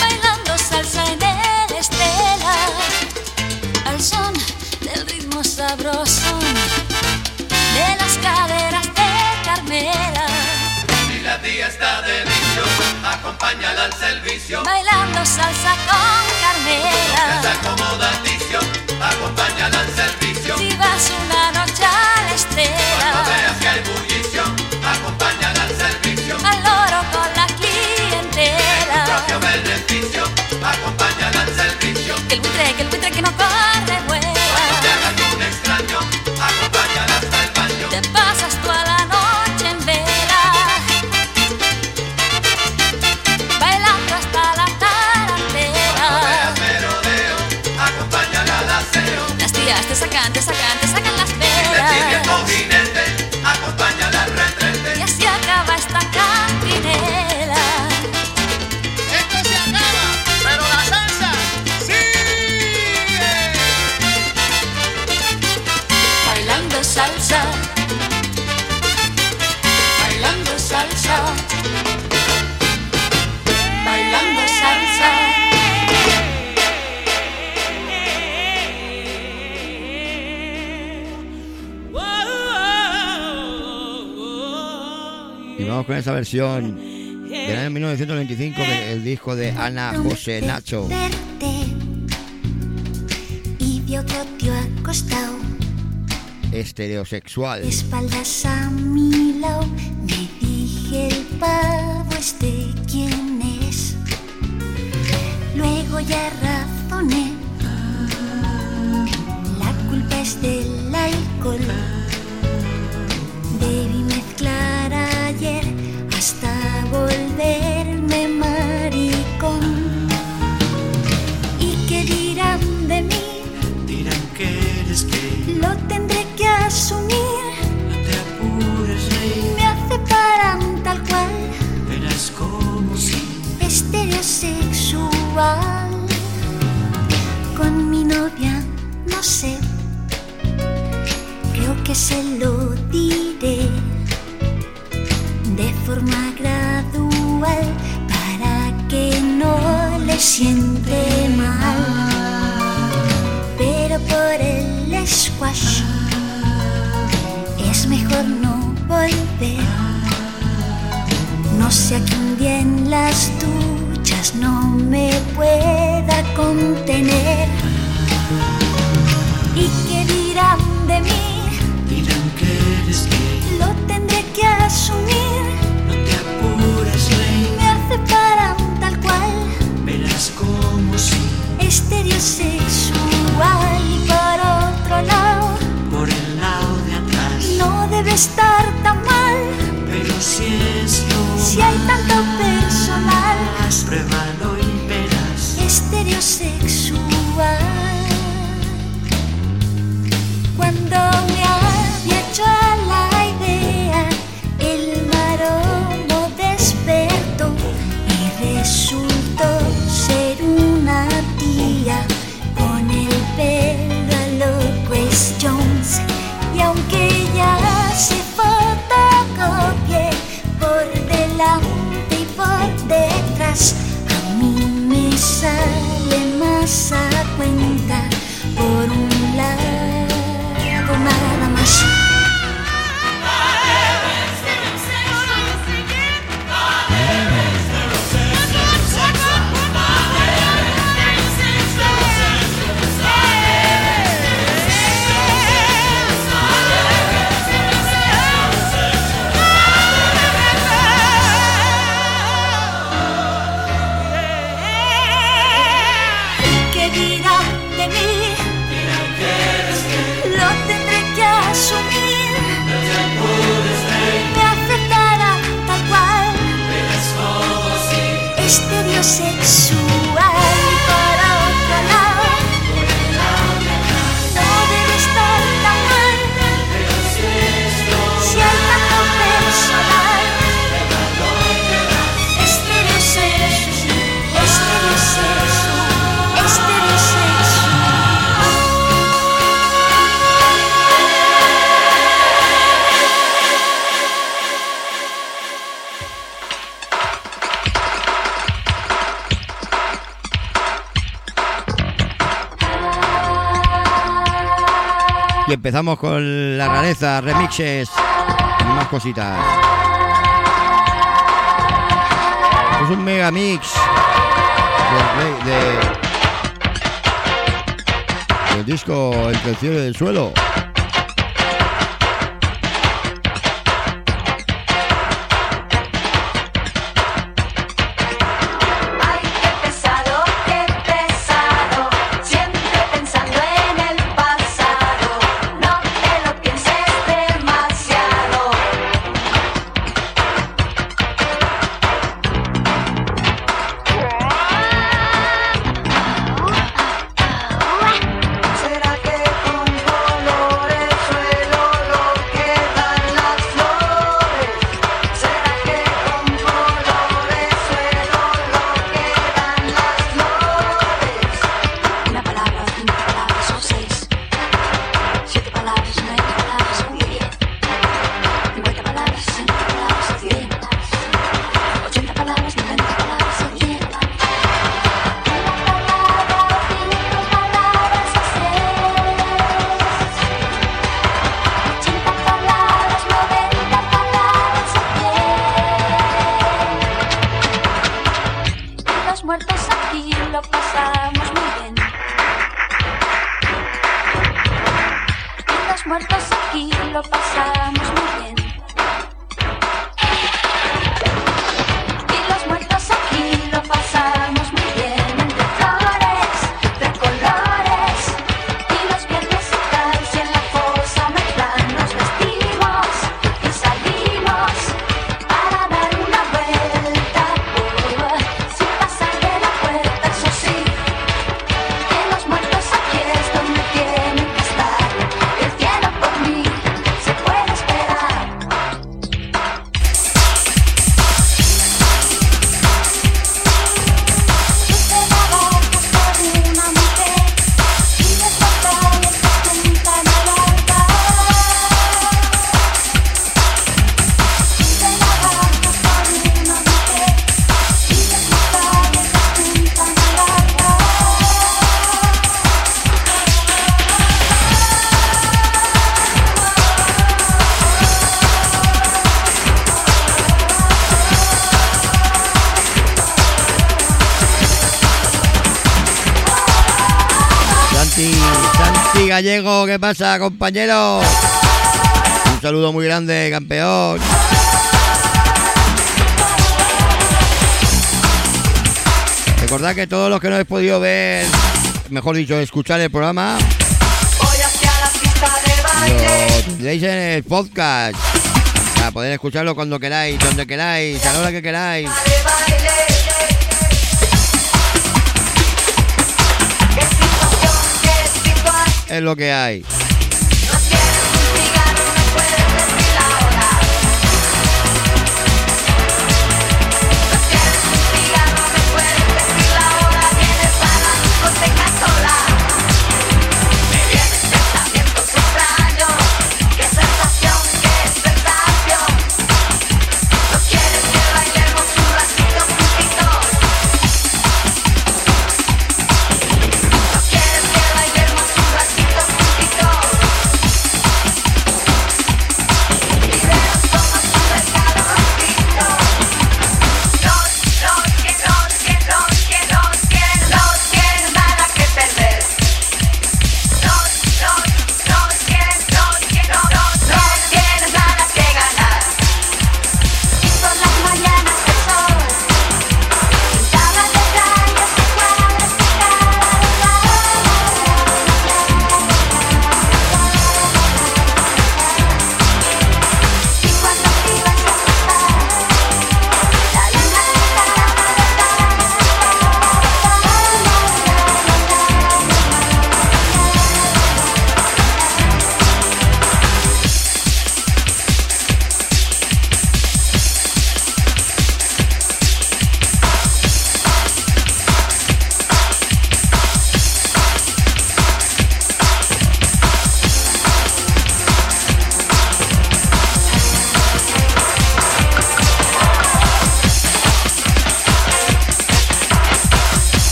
bailando 0.00 0.58
salsa 0.58 1.04
en 1.12 1.22
el 1.22 1.76
estela, 1.78 2.56
al 3.86 4.00
son 4.00 4.32
del 4.80 5.06
ritmo 5.06 5.44
sabroso 5.44 6.38
de 7.48 7.96
las 8.00 8.16
caderas 8.22 8.86
de 8.86 9.10
Carmela. 9.44 10.26
Y 11.14 11.20
la 11.20 11.40
tía 11.42 11.68
está 11.68 12.02
de 12.02 12.24
vicio, 12.24 12.64
acompáñala 13.04 13.84
al 13.84 13.92
servicio. 13.92 14.62
Bailando 14.64 15.24
salsa 15.26 15.76
con 15.86 16.24
Carmela. 16.40 17.77
Y 85.58 85.64
vamos 85.64 85.86
con 85.86 85.96
esa 85.96 86.12
versión 86.12 86.76
del 87.28 87.56
año 87.56 87.70
1925 87.70 88.60
del 88.60 89.02
disco 89.02 89.34
de 89.34 89.50
Ana 89.50 89.92
José 90.02 90.40
Nacho. 90.40 90.88
Estereosexual. 96.52 97.62
espaldas 97.62 98.46
a 98.46 98.70
mi 98.70 99.34
lado. 99.40 99.66
Me 100.06 100.28
dije 100.40 101.08
el 101.08 101.26
pavo 101.38 102.08
este 102.18 102.66
quién 102.90 103.42
es. 103.42 103.96
Luego 105.56 106.00
ya 106.00 106.30
razoné. 106.40 107.32
La 109.58 109.72
culpa 109.88 110.20
es 110.20 110.40
del 110.40 110.94
alcohol. 110.94 111.97
Con 137.56 137.90
mi 137.90 138.02
novia, 138.02 138.60
no 139.06 139.22
sé, 139.22 139.56
creo 141.52 141.82
que 141.84 141.94
se 141.94 142.20
lo 142.40 142.57
en 162.48 162.90
las 162.90 163.30
duchas 163.40 164.34
no 164.34 164.62
me 164.92 165.10
pueda 165.36 166.22
contener. 166.34 167.48
¿Y 169.54 169.66
qué 169.86 170.04
dirán 170.12 170.58
de 170.86 171.00
mí? 171.00 171.20
dirán 171.88 172.30
que 172.38 172.50
eres 172.82 173.06
gay, 173.10 173.58
Lo 173.58 173.68
tendré 173.86 174.22
que 174.34 174.44
asumir. 174.46 175.42
no 175.86 175.92
te 176.06 176.12
apures, 176.22 177.04
rey, 177.18 177.42
Me 177.58 177.66
aceptarán 177.76 178.56
tal 178.80 178.94
cual, 179.00 179.30
verás 179.84 180.30
como 180.38 180.96
si 180.96 181.20
estereosexual. 181.58 183.82
Y 183.94 183.96
por 184.08 184.38
otro 184.64 184.96
lado, 185.02 185.46
por 185.90 186.08
el 186.08 186.26
lado 186.40 186.72
de 186.86 186.92
atrás, 187.02 187.40
no 187.58 187.70
debe 187.88 188.12
estar 188.14 188.64
tan 188.82 188.96
mal. 189.04 189.36
pero 189.90 190.14
si 190.20 190.44
es 190.82 190.92
lo 191.10 191.18
Si 191.44 191.60
hay 191.60 191.76
tanto 191.86 192.07
desprevale. 193.88 194.27
Empezamos 305.68 305.98
con 305.98 306.56
la 306.56 306.66
rareza, 306.66 307.20
remixes 307.20 307.90
y 308.58 308.64
más 308.72 308.88
cositas. 308.88 309.38
Es 312.82 312.88
un 312.88 313.04
mega 313.04 313.30
mix 313.30 313.74
de, 315.44 315.52
del 318.56 318.64
disco 318.64 319.12
el 319.28 319.56
cielo 319.56 319.84
y 319.84 319.88
el 319.88 319.94
suelo. 319.94 320.32
¿qué 469.66 469.78
pasa, 469.78 470.18
compañero? 470.18 470.98
Un 470.98 472.42
saludo 472.42 472.72
muy 472.72 472.84
grande, 472.86 473.28
campeón. 473.30 474.00
Recordad 479.40 479.76
que 479.76 479.86
todos 479.86 480.10
los 480.10 480.20
que 480.20 480.28
no 480.28 480.34
habéis 480.34 480.48
podido 480.48 480.80
ver, 480.80 481.24
mejor 481.90 482.16
dicho, 482.16 482.36
escuchar 482.40 482.80
el 482.80 482.90
programa, 482.90 483.38
lo 485.86 486.42
tendréis 486.42 486.82
en 486.82 486.90
el 486.90 487.22
podcast 487.22 487.96
para 488.74 488.90
poder 488.90 489.12
escucharlo 489.12 489.54
cuando 489.54 489.78
queráis, 489.78 490.18
donde 490.18 490.48
queráis, 490.48 491.04
a 491.06 491.12
la 491.12 491.18
hora 491.20 491.30
que 491.30 491.42
queráis. 491.42 491.88
es 498.98 499.04
lo 499.04 499.16
que 499.16 499.32
hay. 499.32 499.77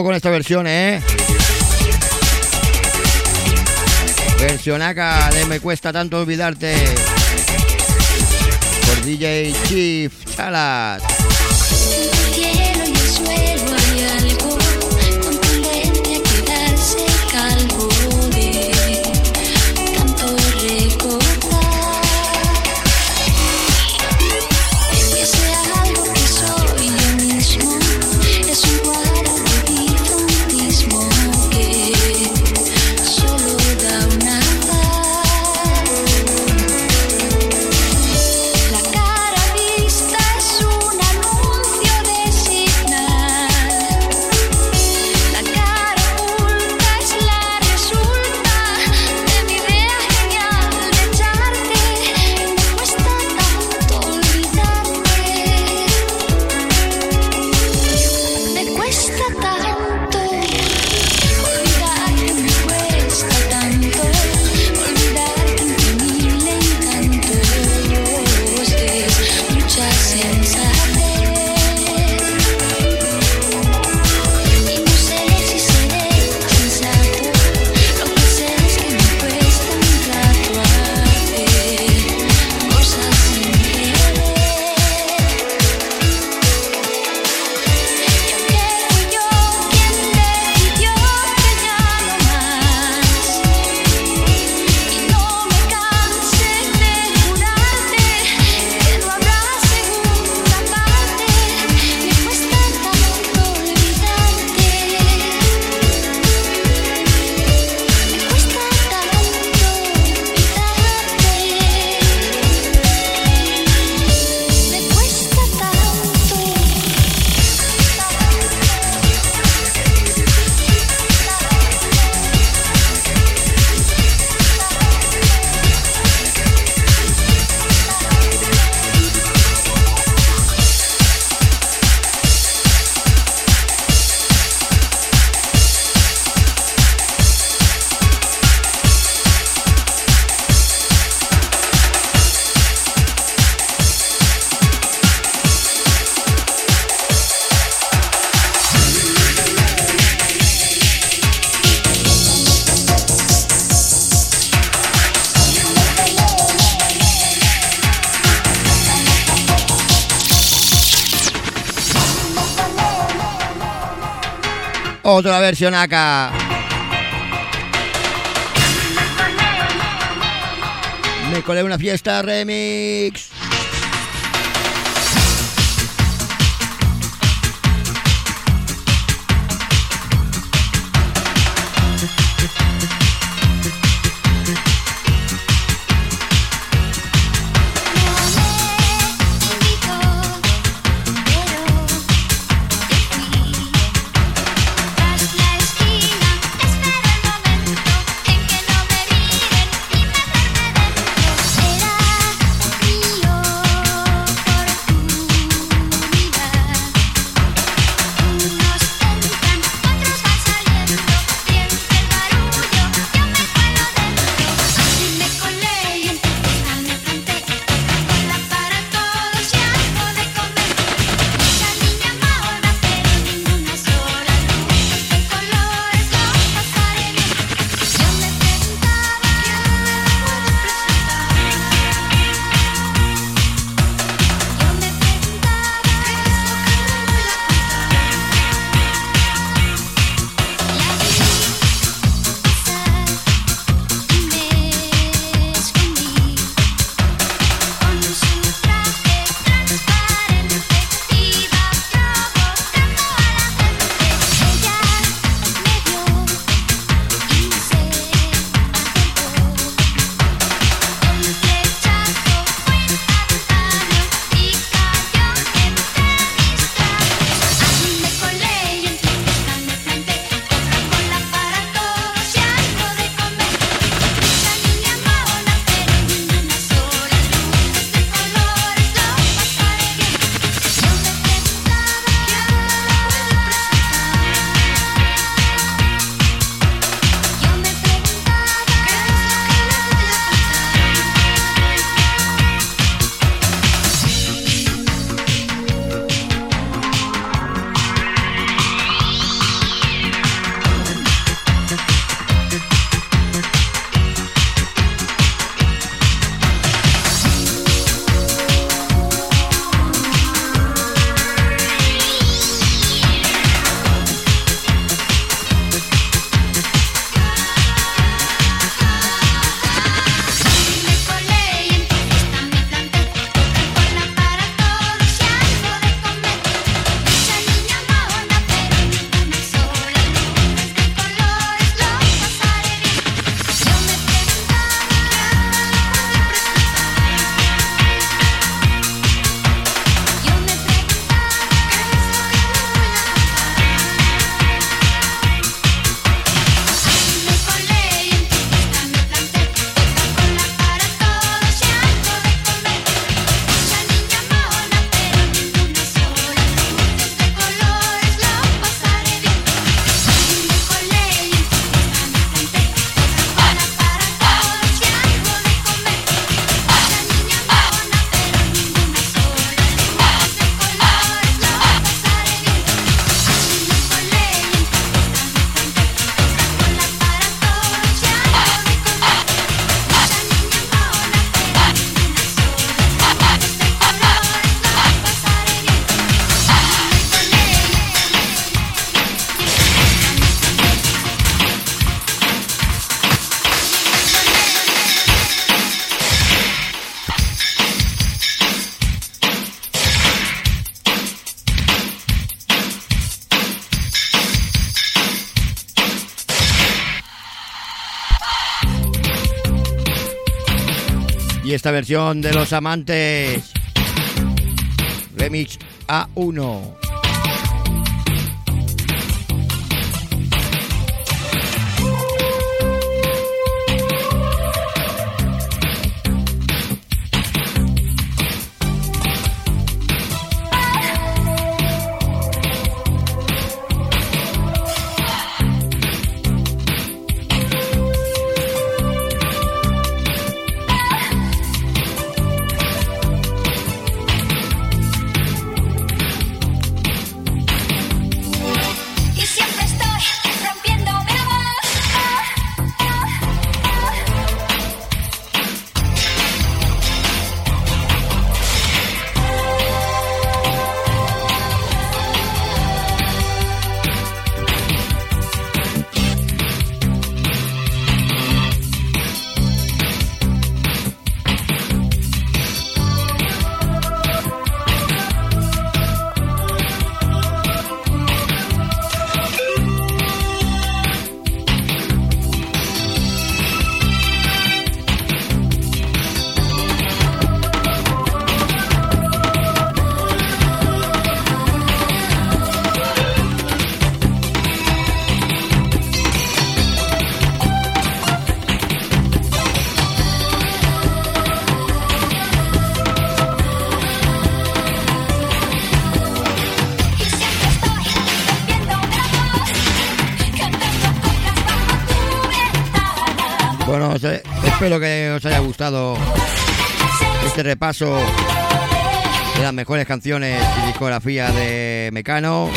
ojo 0.00 0.04
con 0.04 0.14
esta 0.14 0.30
versión, 0.30 0.66
¿eh? 0.66 1.00
Versionaca 4.38 5.30
de 5.30 5.44
Me 5.44 5.60
Cuesta 5.60 5.92
Tanto 5.92 6.20
Olvidarte. 6.20 6.74
Por 8.86 9.04
DJ 9.04 9.54
Chief 9.68 10.12
Chalas. 10.34 11.02
otra 165.20 165.38
versión 165.38 165.74
acá. 165.74 166.32
Me 171.30 171.42
colé 171.42 171.62
una 171.62 171.78
fiesta 171.78 172.22
remix. 172.22 173.28
Esta 411.60 411.72
versión 411.72 412.22
de 412.22 412.32
Los 412.32 412.54
Amantes. 412.54 413.52
Remix 415.14 415.58
A1. 415.88 416.89
Espero 514.70 514.86
que 514.86 515.10
os 515.10 515.26
haya 515.26 515.40
gustado 515.40 515.96
este 517.26 517.42
repaso 517.42 517.92
de 519.36 519.42
las 519.42 519.52
mejores 519.52 519.84
canciones 519.84 520.40
y 520.62 520.66
discografía 520.68 521.32
de 521.32 521.90
Mecano. 521.92 522.48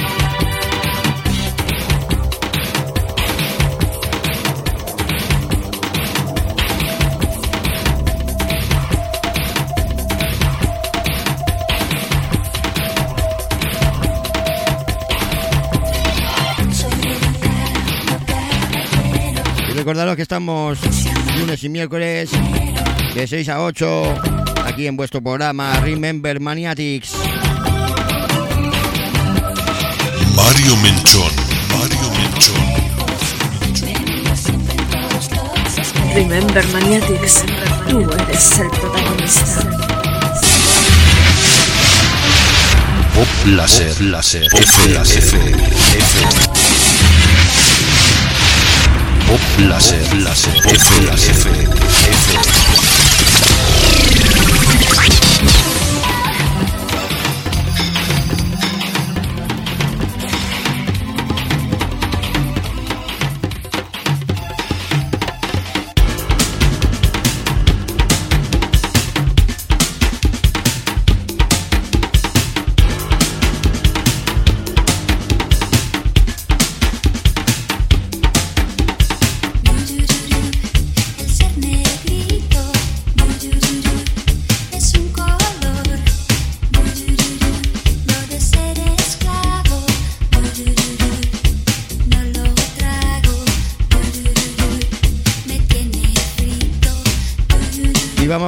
Recordaros 19.94 20.15
que 20.15 20.24
estamos 20.24 20.80
lunes 21.38 21.64
y 21.64 21.70
miércoles 21.70 22.32
de 23.14 23.28
6 23.28 23.49
a 23.49 23.61
8 23.61 24.15
aquí 24.65 24.88
en 24.88 24.98
vuestro 24.98 25.22
programa 25.22 25.80
Remember 25.82 26.40
Maniatics. 26.40 27.14
Mario 30.36 30.76
Menchón, 30.78 31.32
Mario 31.78 32.10
Menchón. 32.18 32.56
Remember 36.15 36.68
Maniatics, 36.70 37.44
tú 37.88 37.99
eres 37.99 38.60
el 38.60 38.70
protagonista. 38.70 39.61
Pop 43.14 43.28
láser, 43.45 44.02
láser, 44.02 44.48
F, 44.56 44.90
láser, 44.90 45.20
F, 45.20 45.38
F. 45.38 46.73
Pop 49.34 49.68
láser, 49.68 50.22
láser, 50.23 50.53
F, 50.64 51.01
F, 51.10 51.30
F. 51.30 52.93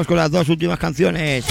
con 0.06 0.18
las 0.18 0.32
dos 0.32 0.50
últimas 0.50 0.80
canciones. 0.80 1.46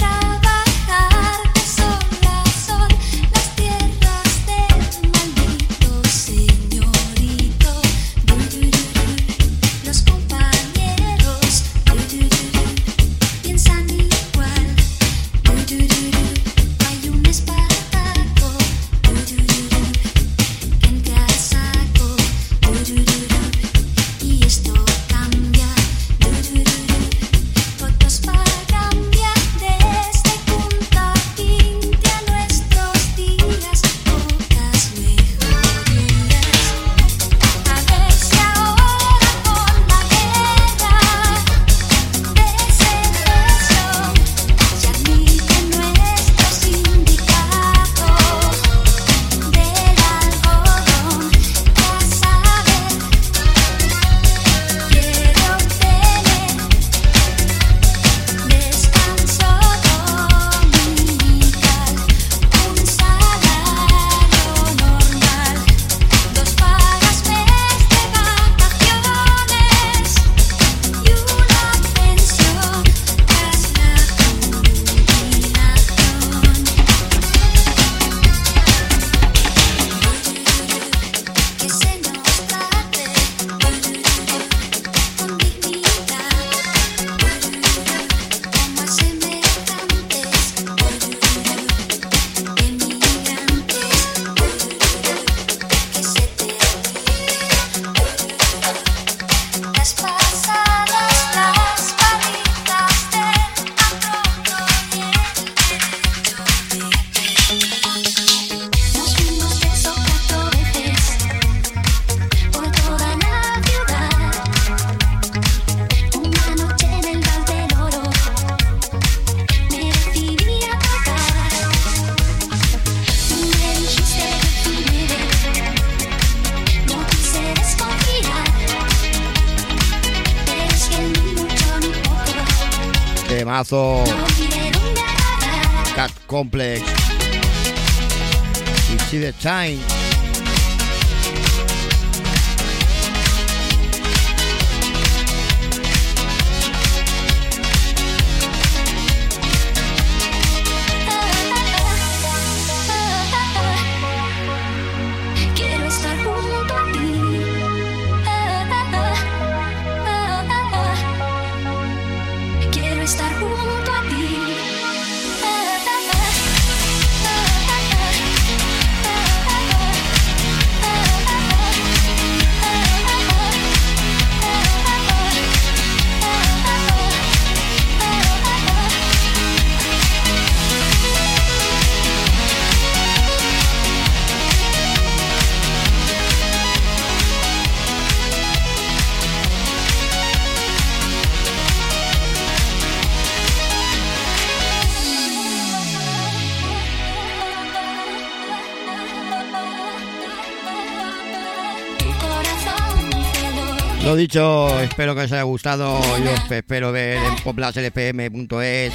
Dicho, 204.15 204.79
espero 204.79 205.13
que 205.13 205.21
os 205.21 205.31
haya 205.31 205.43
gustado. 205.43 205.99
Yo 206.23 206.31
espero 206.31 206.93
ver 206.93 207.17
en 207.17 207.35
poplaslpm.es, 207.43 208.93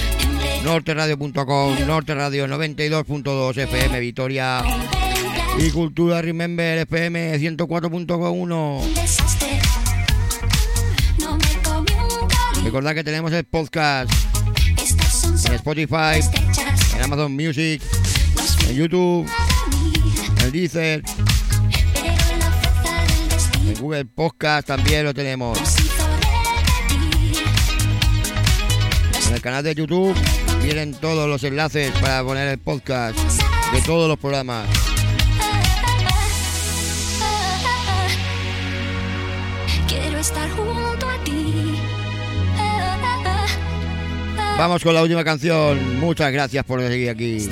norteradio.com, 0.64 1.86
norteradio 1.86 2.46
92.2 2.46 3.56
FM 3.58 4.00
Vitoria 4.00 4.62
y 5.58 5.70
Cultura 5.70 6.22
Remember 6.22 6.78
FM 6.78 7.38
104.1. 7.38 8.82
Un 8.82 8.94
desastre. 8.94 9.60
No 11.18 11.36
me 11.36 11.62
comí 11.62 11.92
un 11.92 12.28
cali. 12.28 12.64
Recordad 12.64 12.94
que 12.94 13.04
tenemos 13.04 13.30
el 13.32 13.44
podcast 13.44 14.10
en 15.46 15.54
Spotify, 15.54 16.20
en 16.96 17.02
Amazon 17.02 17.32
Music, 17.36 17.82
en 18.68 18.74
YouTube, 18.74 19.28
en 20.42 20.50
Deezer, 20.50 21.02
Google 23.80 24.04
Podcast 24.04 24.68
también 24.68 25.04
lo 25.04 25.14
tenemos. 25.14 25.58
En 29.28 29.34
el 29.34 29.40
canal 29.40 29.64
de 29.64 29.74
YouTube 29.74 30.14
vienen 30.62 30.92
todos 30.94 31.28
los 31.28 31.42
enlaces 31.44 31.90
para 32.00 32.22
poner 32.22 32.48
el 32.48 32.58
podcast 32.58 33.16
de 33.72 33.80
todos 33.82 34.08
los 34.08 34.18
programas. 34.18 34.68
Quiero 39.88 40.18
estar 40.18 40.50
junto 40.50 41.08
a 41.08 41.24
ti. 41.24 41.76
Vamos 44.58 44.82
con 44.82 44.94
la 44.94 45.02
última 45.02 45.24
canción. 45.24 45.98
Muchas 46.00 46.30
gracias 46.32 46.64
por 46.64 46.80
seguir 46.82 47.08
aquí. 47.10 47.48